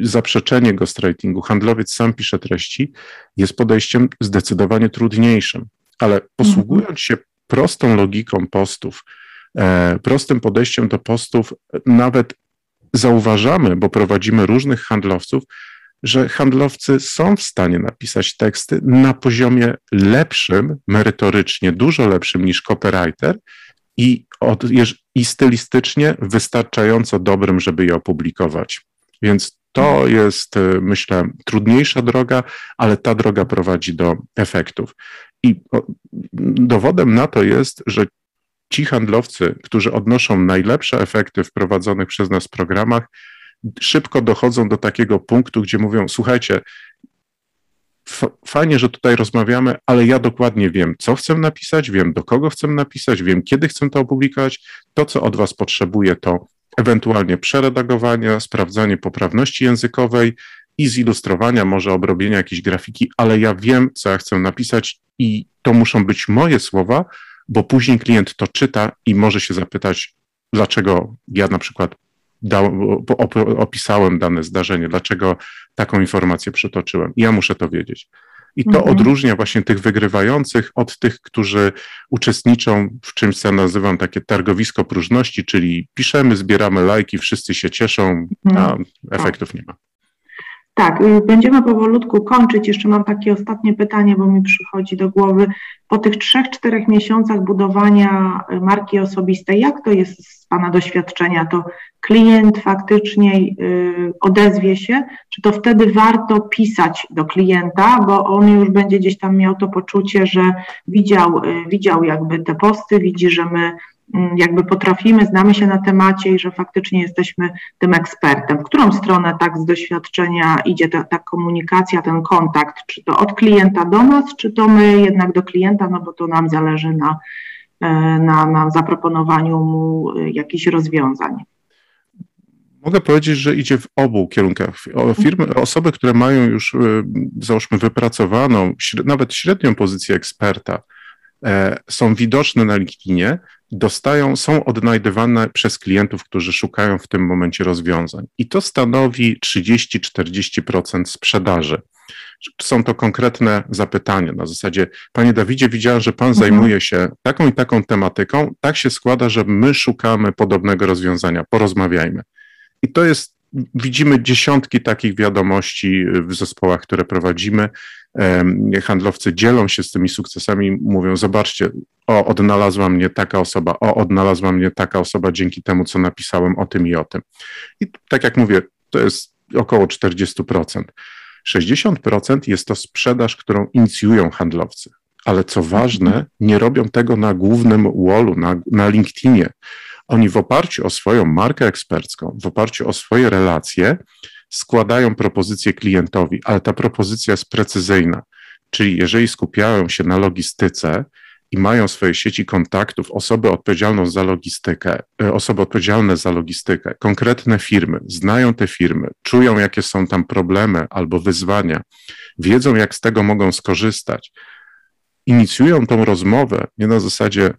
zaprzeczenie 0.00 0.74
ghostwritingu, 0.74 1.40
handlowiec 1.40 1.94
sam 1.94 2.14
pisze 2.14 2.38
treści, 2.38 2.92
jest 3.36 3.56
podejściem 3.56 4.08
zdecydowanie 4.20 4.88
trudniejszym, 4.88 5.64
ale 5.98 6.20
posługując 6.36 7.00
się 7.00 7.16
prostą 7.46 7.96
logiką 7.96 8.46
postów, 8.46 9.04
prostym 10.02 10.40
podejściem 10.40 10.88
do 10.88 10.98
postów 10.98 11.52
nawet 11.86 12.34
zauważamy, 12.92 13.76
bo 13.76 13.88
prowadzimy 13.88 14.46
różnych 14.46 14.80
handlowców, 14.80 15.42
że 16.02 16.28
handlowcy 16.28 17.00
są 17.00 17.36
w 17.36 17.42
stanie 17.42 17.78
napisać 17.78 18.36
teksty 18.36 18.80
na 18.82 19.14
poziomie 19.14 19.74
lepszym, 19.92 20.76
merytorycznie, 20.88 21.72
dużo 21.72 22.08
lepszym 22.08 22.44
niż 22.44 22.62
copywriter 22.62 23.38
i, 23.96 24.26
od, 24.40 24.64
i 25.14 25.24
stylistycznie 25.24 26.14
wystarczająco 26.18 27.18
dobrym, 27.18 27.60
żeby 27.60 27.86
je 27.86 27.94
opublikować. 27.94 28.86
Więc 29.22 29.58
to 29.72 30.06
jest, 30.06 30.56
e, 30.56 30.60
myślę, 30.80 31.28
trudniejsza 31.44 32.02
droga, 32.02 32.42
ale 32.78 32.96
ta 32.96 33.14
droga 33.14 33.44
prowadzi 33.44 33.94
do 33.94 34.16
efektów. 34.36 34.94
I 35.42 35.60
dowodem 36.32 37.14
na 37.14 37.26
to 37.26 37.42
jest, 37.42 37.82
że 37.86 38.06
ci 38.74 38.84
handlowcy, 38.84 39.54
którzy 39.62 39.92
odnoszą 39.92 40.40
najlepsze 40.40 41.00
efekty 41.00 41.44
w 41.44 41.52
prowadzonych 41.52 42.08
przez 42.08 42.30
nas 42.30 42.48
programach, 42.48 43.06
szybko 43.80 44.20
dochodzą 44.20 44.68
do 44.68 44.76
takiego 44.76 45.18
punktu, 45.18 45.62
gdzie 45.62 45.78
mówią: 45.78 46.08
Słuchajcie, 46.08 46.60
fajnie, 48.46 48.78
że 48.78 48.88
tutaj 48.88 49.16
rozmawiamy, 49.16 49.74
ale 49.86 50.06
ja 50.06 50.18
dokładnie 50.18 50.70
wiem, 50.70 50.94
co 50.98 51.14
chcę 51.14 51.34
napisać, 51.34 51.90
wiem, 51.90 52.12
do 52.12 52.24
kogo 52.24 52.50
chcę 52.50 52.66
napisać, 52.66 53.22
wiem, 53.22 53.42
kiedy 53.42 53.68
chcę 53.68 53.90
to 53.90 54.00
opublikować. 54.00 54.60
To, 54.94 55.06
co 55.06 55.22
od 55.22 55.36
Was 55.36 55.54
potrzebuję, 55.54 56.16
to 56.16 56.46
ewentualnie 56.76 57.36
przeredagowania, 57.36 58.40
sprawdzanie 58.40 58.96
poprawności 58.96 59.64
językowej 59.64 60.32
i 60.78 60.88
zilustrowania, 60.88 61.64
może 61.64 61.92
obrobienia 61.92 62.36
jakiejś 62.36 62.62
grafiki, 62.62 63.10
ale 63.16 63.38
ja 63.38 63.54
wiem, 63.54 63.90
co 63.94 64.10
ja 64.10 64.18
chcę 64.18 64.38
napisać 64.38 65.00
i 65.18 65.46
to 65.62 65.72
muszą 65.72 66.06
być 66.06 66.28
moje 66.28 66.60
słowa, 66.60 67.04
bo 67.48 67.64
później 67.64 67.98
klient 67.98 68.36
to 68.36 68.48
czyta 68.48 68.92
i 69.06 69.14
może 69.14 69.40
się 69.40 69.54
zapytać, 69.54 70.14
dlaczego 70.52 71.16
ja 71.28 71.48
na 71.48 71.58
przykład 71.58 71.94
opisałem 73.56 74.18
dane 74.18 74.42
zdarzenie, 74.42 74.88
dlaczego 74.88 75.36
taką 75.74 76.00
informację 76.00 76.52
przytoczyłem. 76.52 77.12
Ja 77.16 77.32
muszę 77.32 77.54
to 77.54 77.68
wiedzieć. 77.68 78.08
I 78.56 78.64
to 78.64 78.78
mhm. 78.78 78.88
odróżnia 78.88 79.36
właśnie 79.36 79.62
tych 79.62 79.80
wygrywających 79.80 80.70
od 80.74 80.98
tych, 80.98 81.20
którzy 81.20 81.72
uczestniczą 82.10 82.88
w 83.02 83.14
czymś, 83.14 83.38
co 83.38 83.52
nazywam 83.52 83.98
takie 83.98 84.20
targowisko 84.20 84.84
próżności, 84.84 85.44
czyli 85.44 85.88
piszemy, 85.94 86.36
zbieramy 86.36 86.82
lajki, 86.82 87.18
wszyscy 87.18 87.54
się 87.54 87.70
cieszą, 87.70 88.28
a 88.44 88.48
mhm. 88.48 88.84
efektów 89.10 89.54
nie 89.54 89.62
ma. 89.66 89.74
Tak, 90.74 91.00
y, 91.00 91.20
będziemy 91.26 91.62
powolutku 91.62 92.24
kończyć. 92.24 92.68
Jeszcze 92.68 92.88
mam 92.88 93.04
takie 93.04 93.32
ostatnie 93.32 93.74
pytanie, 93.74 94.16
bo 94.16 94.26
mi 94.26 94.42
przychodzi 94.42 94.96
do 94.96 95.10
głowy. 95.10 95.46
Po 95.88 95.98
tych 95.98 96.16
trzech, 96.16 96.50
czterech 96.50 96.88
miesiącach 96.88 97.44
budowania 97.44 98.40
y, 98.52 98.60
marki 98.60 98.98
osobistej, 98.98 99.60
jak 99.60 99.84
to 99.84 99.90
jest 99.90 100.26
z 100.26 100.46
Pana 100.46 100.70
doświadczenia? 100.70 101.46
To 101.46 101.64
klient 102.00 102.58
faktycznie 102.58 103.36
y, 103.36 104.12
odezwie 104.20 104.76
się, 104.76 105.02
czy 105.28 105.42
to 105.42 105.52
wtedy 105.52 105.92
warto 105.92 106.40
pisać 106.40 107.06
do 107.10 107.24
klienta, 107.24 107.98
bo 108.06 108.24
on 108.26 108.48
już 108.48 108.70
będzie 108.70 108.98
gdzieś 108.98 109.18
tam 109.18 109.36
miał 109.36 109.54
to 109.56 109.68
poczucie, 109.68 110.26
że 110.26 110.54
widział, 110.88 111.40
widział 111.68 112.04
jakby 112.04 112.38
te 112.38 112.54
posty, 112.54 112.98
widzi, 112.98 113.30
że 113.30 113.44
my 113.44 113.72
jakby 114.36 114.64
potrafimy, 114.64 115.26
znamy 115.26 115.54
się 115.54 115.66
na 115.66 115.78
temacie 115.78 116.30
i 116.30 116.38
że 116.38 116.50
faktycznie 116.50 117.02
jesteśmy 117.02 117.50
tym 117.78 117.94
ekspertem. 117.94 118.58
W 118.58 118.62
którą 118.62 118.92
stronę 118.92 119.36
tak 119.40 119.58
z 119.58 119.64
doświadczenia 119.64 120.58
idzie 120.64 120.88
ta, 120.88 121.04
ta, 121.04 121.18
komunikacja, 121.18 122.02
ten 122.02 122.22
kontakt? 122.22 122.74
Czy 122.86 123.04
to 123.04 123.18
od 123.18 123.32
klienta 123.32 123.84
do 123.84 124.02
nas, 124.02 124.24
czy 124.36 124.52
to 124.52 124.68
my 124.68 125.00
jednak 125.00 125.32
do 125.32 125.42
klienta, 125.42 125.88
no 125.88 126.00
bo 126.00 126.12
to 126.12 126.26
nam 126.26 126.48
zależy 126.48 126.92
na, 126.92 127.18
e, 127.80 127.88
na, 128.18 128.46
na 128.46 128.70
zaproponowaniu 128.70 129.60
mu 129.60 130.12
e, 130.18 130.30
jakichś 130.30 130.66
rozwiązań? 130.66 131.32
Mogę 132.84 133.00
powiedzieć, 133.00 133.36
że 133.36 133.54
idzie 133.54 133.78
w 133.78 133.86
obu 133.96 134.28
kierunkach. 134.28 134.76
Firmy, 135.22 135.54
osoby, 135.54 135.92
które 135.92 136.14
mają 136.14 136.44
już, 136.44 136.74
e, 136.74 136.78
załóżmy, 137.40 137.78
wypracowaną, 137.78 138.72
nawet 139.04 139.34
średnią 139.34 139.74
pozycję 139.74 140.16
eksperta, 140.16 140.82
są 141.90 142.14
widoczne 142.14 142.64
na 142.64 142.76
LinkedInie, 142.76 143.38
dostają, 143.78 144.36
są 144.36 144.64
odnajdywane 144.64 145.50
przez 145.50 145.78
klientów, 145.78 146.24
którzy 146.24 146.52
szukają 146.52 146.98
w 146.98 147.08
tym 147.08 147.26
momencie 147.26 147.64
rozwiązań. 147.64 148.26
I 148.38 148.48
to 148.48 148.60
stanowi 148.60 149.38
30-40% 149.46 151.04
sprzedaży. 151.04 151.82
Są 152.62 152.84
to 152.84 152.94
konkretne 152.94 153.62
zapytania 153.70 154.32
na 154.32 154.46
zasadzie, 154.46 154.86
Panie 155.12 155.32
Dawidzie, 155.32 155.68
widziałem, 155.68 156.00
że 156.00 156.12
Pan 156.12 156.28
mhm. 156.28 156.44
zajmuje 156.44 156.80
się 156.80 157.08
taką 157.22 157.48
i 157.48 157.52
taką 157.52 157.84
tematyką. 157.84 158.54
Tak 158.60 158.76
się 158.76 158.90
składa, 158.90 159.28
że 159.28 159.44
my 159.46 159.74
szukamy 159.74 160.32
podobnego 160.32 160.86
rozwiązania. 160.86 161.44
Porozmawiajmy. 161.50 162.22
I 162.82 162.92
to 162.92 163.04
jest, 163.04 163.33
widzimy 163.74 164.22
dziesiątki 164.22 164.80
takich 164.80 165.16
wiadomości 165.16 166.04
w 166.26 166.34
zespołach, 166.34 166.80
które 166.80 167.04
prowadzimy 167.04 167.68
handlowcy 168.82 169.34
dzielą 169.34 169.68
się 169.68 169.82
z 169.82 169.90
tymi 169.90 170.08
sukcesami, 170.08 170.70
mówią: 170.70 171.16
Zobaczcie, 171.16 171.70
o, 172.06 172.26
odnalazła 172.26 172.88
mnie 172.88 173.10
taka 173.10 173.40
osoba, 173.40 173.76
o, 173.80 173.94
odnalazła 173.94 174.52
mnie 174.52 174.70
taka 174.70 175.00
osoba 175.00 175.32
dzięki 175.32 175.62
temu, 175.62 175.84
co 175.84 175.98
napisałem 175.98 176.58
o 176.58 176.66
tym 176.66 176.86
i 176.86 176.94
o 176.94 177.04
tym. 177.04 177.22
I 177.80 177.86
tak 178.08 178.24
jak 178.24 178.36
mówię, 178.36 178.62
to 178.90 178.98
jest 178.98 179.34
około 179.54 179.86
40%. 179.86 180.82
60% 181.48 182.48
jest 182.48 182.66
to 182.66 182.74
sprzedaż, 182.74 183.36
którą 183.36 183.66
inicjują 183.72 184.30
handlowcy. 184.30 184.90
Ale 185.24 185.44
co 185.44 185.62
ważne, 185.62 186.26
nie 186.40 186.58
robią 186.58 186.84
tego 186.84 187.16
na 187.16 187.34
głównym 187.34 188.06
wallu, 188.06 188.34
na, 188.34 188.60
na 188.72 188.88
LinkedInie. 188.88 189.50
Oni 190.08 190.28
w 190.28 190.36
oparciu 190.36 190.86
o 190.86 190.90
swoją 190.90 191.24
markę 191.24 191.66
ekspercką, 191.66 192.38
w 192.42 192.46
oparciu 192.46 192.88
o 192.88 192.92
swoje 192.92 193.30
relacje, 193.30 193.96
składają 194.50 195.14
propozycję 195.14 195.72
klientowi, 195.72 196.40
ale 196.44 196.60
ta 196.60 196.72
propozycja 196.72 197.32
jest 197.32 197.50
precyzyjna. 197.50 198.22
Czyli 198.70 198.96
jeżeli 198.96 199.28
skupiają 199.28 199.88
się 199.88 200.04
na 200.04 200.18
logistyce 200.18 201.04
i 201.50 201.58
mają 201.58 201.88
swoje 201.88 202.14
sieci 202.14 202.46
kontaktów, 202.46 203.10
osoby 203.10 203.50
odpowiedzialną 203.50 204.06
za 204.06 204.22
logistykę, 204.22 205.02
e, 205.22 205.32
osoby 205.32 205.62
odpowiedzialne 205.62 206.16
za 206.16 206.30
logistykę, 206.30 206.94
konkretne 206.98 207.58
firmy, 207.58 207.98
znają 208.06 208.54
te 208.54 208.66
firmy, 208.66 209.08
czują, 209.22 209.58
jakie 209.58 209.82
są 209.82 210.06
tam 210.06 210.24
problemy 210.24 210.86
albo 210.90 211.20
wyzwania, 211.20 211.82
wiedzą, 212.38 212.74
jak 212.74 212.94
z 212.94 213.00
tego 213.00 213.22
mogą 213.22 213.52
skorzystać, 213.52 214.32
inicjują 215.26 215.86
tą 215.86 216.04
rozmowę 216.04 216.66
nie 216.78 216.86
na 216.86 217.00
zasadzie 217.00 217.54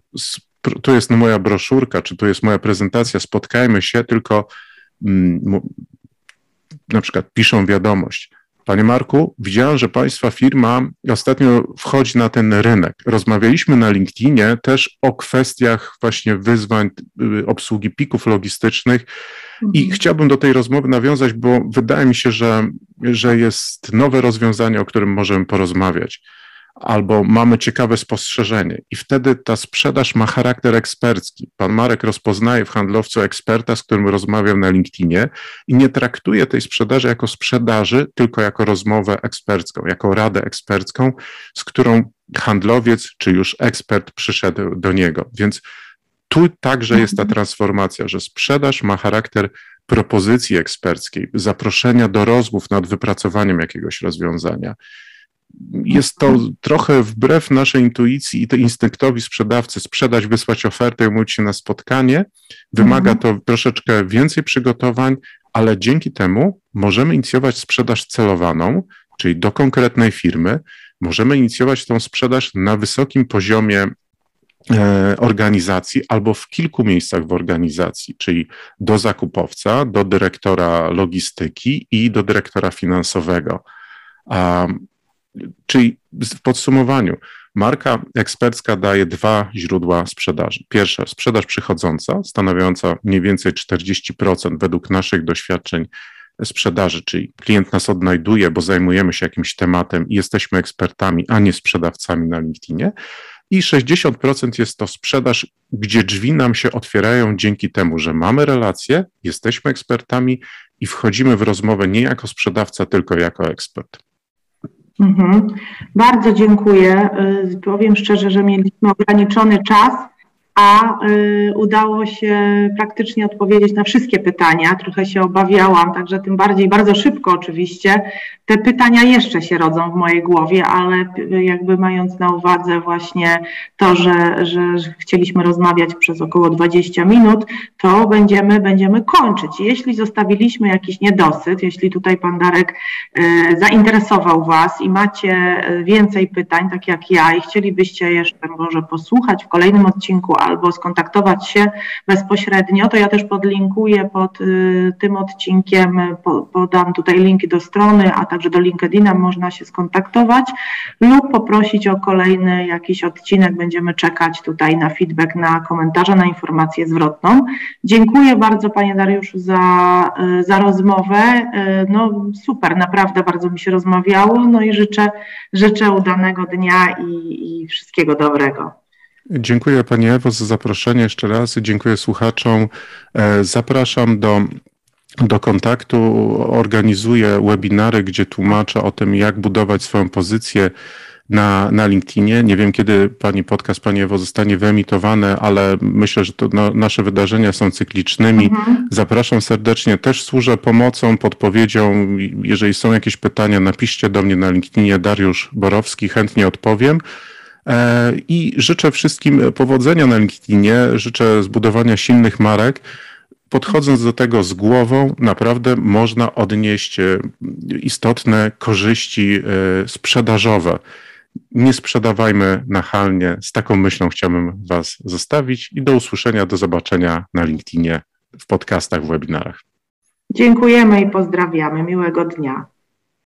tu 0.82 0.94
jest 0.94 1.10
moja 1.10 1.38
broszurka, 1.38 2.02
czy 2.02 2.16
tu 2.16 2.26
jest 2.26 2.42
moja 2.42 2.58
prezentacja, 2.58 3.20
spotkajmy 3.20 3.82
się, 3.82 4.04
tylko 4.04 4.48
mm, 5.06 5.60
na 6.88 7.00
przykład 7.00 7.32
piszą 7.32 7.66
wiadomość. 7.66 8.30
Panie 8.66 8.84
Marku, 8.84 9.34
widziałem, 9.38 9.78
że 9.78 9.88
Państwa 9.88 10.30
firma 10.30 10.82
ostatnio 11.08 11.74
wchodzi 11.78 12.18
na 12.18 12.28
ten 12.28 12.52
rynek. 12.52 12.94
Rozmawialiśmy 13.06 13.76
na 13.76 13.90
LinkedInie 13.90 14.58
też 14.62 14.98
o 15.02 15.14
kwestiach 15.14 15.96
właśnie 16.00 16.36
wyzwań 16.36 16.90
y, 17.40 17.46
obsługi 17.46 17.90
pików 17.90 18.26
logistycznych 18.26 19.04
i 19.72 19.78
mhm. 19.78 19.90
chciałbym 19.90 20.28
do 20.28 20.36
tej 20.36 20.52
rozmowy 20.52 20.88
nawiązać, 20.88 21.32
bo 21.32 21.60
wydaje 21.70 22.06
mi 22.06 22.14
się, 22.14 22.32
że, 22.32 22.68
że 23.02 23.38
jest 23.38 23.92
nowe 23.92 24.20
rozwiązanie, 24.20 24.80
o 24.80 24.84
którym 24.84 25.12
możemy 25.12 25.46
porozmawiać 25.46 26.22
albo 26.80 27.24
mamy 27.24 27.58
ciekawe 27.58 27.96
spostrzeżenie 27.96 28.82
i 28.90 28.96
wtedy 28.96 29.36
ta 29.36 29.56
sprzedaż 29.56 30.14
ma 30.14 30.26
charakter 30.26 30.74
ekspercki. 30.74 31.50
Pan 31.56 31.72
Marek 31.72 32.04
rozpoznaje 32.04 32.64
w 32.64 32.70
handlowcu 32.70 33.20
eksperta, 33.20 33.76
z 33.76 33.82
którym 33.82 34.08
rozmawiam 34.08 34.60
na 34.60 34.70
LinkedInie 34.70 35.28
i 35.68 35.74
nie 35.74 35.88
traktuje 35.88 36.46
tej 36.46 36.60
sprzedaży 36.60 37.08
jako 37.08 37.26
sprzedaży, 37.26 38.06
tylko 38.14 38.42
jako 38.42 38.64
rozmowę 38.64 39.18
ekspercką, 39.22 39.82
jako 39.86 40.14
radę 40.14 40.44
ekspercką, 40.44 41.12
z 41.58 41.64
którą 41.64 42.02
handlowiec 42.36 43.08
czy 43.18 43.30
już 43.30 43.56
ekspert 43.58 44.12
przyszedł 44.12 44.74
do 44.76 44.92
niego. 44.92 45.30
Więc 45.38 45.62
tu 46.28 46.48
także 46.60 47.00
jest 47.00 47.16
ta 47.16 47.24
transformacja, 47.24 48.08
że 48.08 48.20
sprzedaż 48.20 48.82
ma 48.82 48.96
charakter 48.96 49.50
propozycji 49.86 50.56
eksperckiej, 50.56 51.30
zaproszenia 51.34 52.08
do 52.08 52.24
rozmów 52.24 52.70
nad 52.70 52.86
wypracowaniem 52.86 53.60
jakiegoś 53.60 54.00
rozwiązania 54.00 54.74
jest 55.84 56.16
to 56.16 56.38
trochę 56.60 57.02
wbrew 57.02 57.50
naszej 57.50 57.82
intuicji 57.82 58.42
i 58.42 58.48
to 58.48 58.56
instynktowi 58.56 59.20
sprzedawcy 59.20 59.80
sprzedać, 59.80 60.26
wysłać 60.26 60.66
ofertę 60.66 61.04
i 61.04 61.08
umówić 61.08 61.32
się 61.32 61.42
na 61.42 61.52
spotkanie. 61.52 62.24
Wymaga 62.72 63.10
mhm. 63.10 63.18
to 63.18 63.44
troszeczkę 63.44 64.04
więcej 64.04 64.44
przygotowań, 64.44 65.16
ale 65.52 65.78
dzięki 65.78 66.12
temu 66.12 66.60
możemy 66.74 67.14
inicjować 67.14 67.58
sprzedaż 67.58 68.06
celowaną, 68.06 68.82
czyli 69.18 69.36
do 69.36 69.52
konkretnej 69.52 70.10
firmy. 70.10 70.60
Możemy 71.00 71.36
inicjować 71.36 71.86
tą 71.86 72.00
sprzedaż 72.00 72.54
na 72.54 72.76
wysokim 72.76 73.26
poziomie 73.26 73.86
e, 74.70 75.14
organizacji 75.18 76.02
albo 76.08 76.34
w 76.34 76.48
kilku 76.48 76.84
miejscach 76.84 77.26
w 77.26 77.32
organizacji, 77.32 78.14
czyli 78.18 78.48
do 78.80 78.98
zakupowca, 78.98 79.84
do 79.84 80.04
dyrektora 80.04 80.90
logistyki 80.90 81.86
i 81.90 82.10
do 82.10 82.22
dyrektora 82.22 82.70
finansowego. 82.70 83.64
Czyli 85.66 85.96
w 86.12 86.40
podsumowaniu, 86.42 87.16
marka 87.54 88.02
ekspercka 88.14 88.76
daje 88.76 89.06
dwa 89.06 89.50
źródła 89.54 90.06
sprzedaży. 90.06 90.64
Pierwsze, 90.68 91.04
sprzedaż 91.06 91.46
przychodząca, 91.46 92.24
stanowiąca 92.24 92.96
mniej 93.04 93.20
więcej 93.20 93.52
40% 93.52 94.58
według 94.60 94.90
naszych 94.90 95.24
doświadczeń 95.24 95.86
sprzedaży, 96.44 97.02
czyli 97.02 97.32
klient 97.40 97.72
nas 97.72 97.90
odnajduje, 97.90 98.50
bo 98.50 98.60
zajmujemy 98.60 99.12
się 99.12 99.26
jakimś 99.26 99.54
tematem 99.54 100.08
i 100.08 100.14
jesteśmy 100.14 100.58
ekspertami, 100.58 101.24
a 101.28 101.38
nie 101.38 101.52
sprzedawcami 101.52 102.28
na 102.28 102.40
LinkedInie. 102.40 102.92
I 103.50 103.62
60% 103.62 104.58
jest 104.58 104.78
to 104.78 104.86
sprzedaż, 104.86 105.46
gdzie 105.72 106.04
drzwi 106.04 106.32
nam 106.32 106.54
się 106.54 106.72
otwierają 106.72 107.36
dzięki 107.36 107.72
temu, 107.72 107.98
że 107.98 108.14
mamy 108.14 108.46
relacje, 108.46 109.04
jesteśmy 109.22 109.70
ekspertami 109.70 110.42
i 110.80 110.86
wchodzimy 110.86 111.36
w 111.36 111.42
rozmowę 111.42 111.88
nie 111.88 112.00
jako 112.00 112.26
sprzedawca, 112.26 112.86
tylko 112.86 113.18
jako 113.18 113.50
ekspert. 113.50 114.05
Mhm. 115.00 115.46
Bardzo 115.94 116.32
dziękuję. 116.32 117.08
Y, 117.54 117.60
powiem 117.64 117.96
szczerze, 117.96 118.30
że 118.30 118.42
mieliśmy 118.42 118.90
ograniczony 118.90 119.62
czas 119.62 119.92
a 120.56 120.98
y, 121.06 121.52
udało 121.56 122.06
się 122.06 122.68
praktycznie 122.76 123.26
odpowiedzieć 123.26 123.72
na 123.72 123.84
wszystkie 123.84 124.18
pytania. 124.18 124.74
Trochę 124.74 125.06
się 125.06 125.20
obawiałam, 125.22 125.94
także 125.94 126.18
tym 126.18 126.36
bardziej 126.36 126.68
bardzo 126.68 126.94
szybko 126.94 127.32
oczywiście. 127.32 128.10
Te 128.46 128.58
pytania 128.58 129.02
jeszcze 129.02 129.42
się 129.42 129.58
rodzą 129.58 129.90
w 129.90 129.94
mojej 129.94 130.22
głowie, 130.22 130.64
ale 130.64 131.04
jakby 131.42 131.76
mając 131.76 132.18
na 132.18 132.28
uwadze 132.32 132.80
właśnie 132.80 133.38
to, 133.76 133.96
że, 133.96 134.46
że, 134.46 134.60
chcieliśmy 134.98 135.42
rozmawiać 135.42 135.94
przez 135.94 136.20
około 136.20 136.50
20 136.50 137.04
minut, 137.04 137.46
to 137.78 138.06
będziemy, 138.08 138.60
będziemy 138.60 139.02
kończyć. 139.02 139.50
Jeśli 139.60 139.94
zostawiliśmy 139.94 140.68
jakiś 140.68 141.00
niedosyt, 141.00 141.62
jeśli 141.62 141.90
tutaj 141.90 142.16
pan 142.16 142.38
Darek 142.38 142.74
y, 143.18 143.22
zainteresował 143.58 144.44
Was 144.44 144.80
i 144.80 144.90
macie 144.90 145.62
więcej 145.84 146.28
pytań, 146.28 146.70
tak 146.70 146.88
jak 146.88 147.10
ja, 147.10 147.34
i 147.34 147.40
chcielibyście 147.40 148.12
jeszcze 148.12 148.48
może 148.58 148.82
posłuchać 148.82 149.44
w 149.44 149.48
kolejnym 149.48 149.86
odcinku 149.86 150.34
albo 150.46 150.72
skontaktować 150.72 151.48
się 151.48 151.66
bezpośrednio, 152.06 152.88
to 152.88 152.96
ja 152.96 153.08
też 153.08 153.24
podlinkuję 153.24 154.10
pod 154.12 154.40
y, 154.40 154.92
tym 154.98 155.16
odcinkiem, 155.16 156.16
podam 156.52 156.92
tutaj 156.92 157.18
linki 157.18 157.48
do 157.48 157.60
strony, 157.60 158.14
a 158.14 158.26
także 158.26 158.50
do 158.50 158.60
LinkedIna 158.60 159.14
można 159.14 159.50
się 159.50 159.64
skontaktować 159.64 160.50
lub 161.00 161.32
poprosić 161.32 161.86
o 161.86 162.00
kolejny 162.00 162.66
jakiś 162.66 163.04
odcinek. 163.04 163.56
Będziemy 163.56 163.94
czekać 163.94 164.42
tutaj 164.42 164.76
na 164.76 164.90
feedback, 164.90 165.34
na 165.34 165.60
komentarze, 165.60 166.14
na 166.14 166.24
informację 166.24 166.86
zwrotną. 166.86 167.46
Dziękuję 167.84 168.36
bardzo 168.36 168.70
Panie 168.70 168.94
Dariuszu 168.94 169.38
za, 169.38 170.10
y, 170.40 170.42
za 170.42 170.58
rozmowę. 170.58 171.50
Y, 171.82 171.86
no 171.88 172.24
super, 172.44 172.76
naprawdę 172.76 173.22
bardzo 173.22 173.50
mi 173.50 173.58
się 173.58 173.70
rozmawiało. 173.70 174.44
No 174.44 174.60
i 174.60 174.72
życzę, 174.72 175.10
życzę 175.52 175.90
udanego 175.90 176.44
dnia 176.44 176.96
i, 177.00 177.62
i 177.62 177.66
wszystkiego 177.68 178.14
dobrego. 178.14 178.85
Dziękuję 179.30 179.84
Pani 179.84 180.08
Ewo 180.08 180.30
za 180.30 180.44
zaproszenie 180.44 181.02
jeszcze 181.02 181.28
raz. 181.28 181.54
Dziękuję 181.56 181.96
słuchaczom. 181.96 182.68
E, 183.14 183.44
zapraszam 183.44 184.20
do 184.20 184.42
do 185.16 185.40
kontaktu. 185.40 185.98
Organizuję 186.52 187.40
webinary, 187.46 188.02
gdzie 188.02 188.26
tłumaczę 188.26 188.82
o 188.82 188.92
tym, 188.92 189.14
jak 189.14 189.40
budować 189.40 189.82
swoją 189.82 190.08
pozycję 190.08 190.70
na, 191.30 191.70
na 191.70 191.86
LinkedInie. 191.86 192.42
Nie 192.42 192.56
wiem, 192.56 192.72
kiedy 192.72 193.08
Pani 193.08 193.44
podcast, 193.44 193.80
Pani 193.80 194.00
Ewo, 194.00 194.18
zostanie 194.18 194.56
wyemitowany, 194.56 195.36
ale 195.36 195.76
myślę, 195.80 196.24
że 196.24 196.32
to 196.32 196.48
no, 196.52 196.70
nasze 196.74 197.02
wydarzenia 197.02 197.52
są 197.52 197.70
cyklicznymi. 197.70 198.44
Mhm. 198.44 198.88
Zapraszam 198.90 199.40
serdecznie. 199.40 199.98
Też 199.98 200.22
służę 200.22 200.56
pomocą, 200.56 201.18
podpowiedzią. 201.18 202.16
Jeżeli 202.42 202.74
są 202.74 202.92
jakieś 202.92 203.16
pytania, 203.16 203.60
napiszcie 203.60 204.08
do 204.08 204.22
mnie 204.22 204.36
na 204.36 204.50
LinkedInie 204.50 204.98
Dariusz 204.98 205.50
Borowski, 205.52 206.08
chętnie 206.08 206.46
odpowiem. 206.46 207.00
E, 207.66 208.12
I 208.28 208.52
życzę 208.56 208.90
wszystkim 208.90 209.52
powodzenia 209.52 210.06
na 210.06 210.18
LinkedInie, 210.18 210.76
życzę 210.94 211.42
zbudowania 211.42 211.96
silnych 211.96 212.40
marek. 212.40 212.80
Podchodząc 213.48 214.04
do 214.04 214.12
tego 214.12 214.42
z 214.42 214.52
głową, 214.52 215.14
naprawdę 215.18 215.76
można 215.76 216.34
odnieść 216.34 217.00
e, 217.00 217.18
istotne 217.82 218.52
korzyści 218.58 219.34
e, 219.34 219.88
sprzedażowe. 219.88 220.78
Nie 221.52 221.72
sprzedawajmy 221.72 222.64
nachalnie. 222.68 223.36
Z 223.42 223.52
taką 223.52 223.76
myślą 223.76 224.08
chciałbym 224.08 224.52
Was 224.70 224.96
zostawić 225.04 225.70
i 225.72 225.82
do 225.82 225.92
usłyszenia, 225.92 226.46
do 226.46 226.56
zobaczenia 226.56 227.24
na 227.34 227.44
LinkedInie, 227.44 228.00
w 228.40 228.46
podcastach, 228.46 229.04
w 229.04 229.08
webinarach. 229.08 229.60
Dziękujemy 230.34 231.00
i 231.00 231.10
pozdrawiamy. 231.10 231.82
Miłego 231.82 232.24
dnia. 232.24 232.66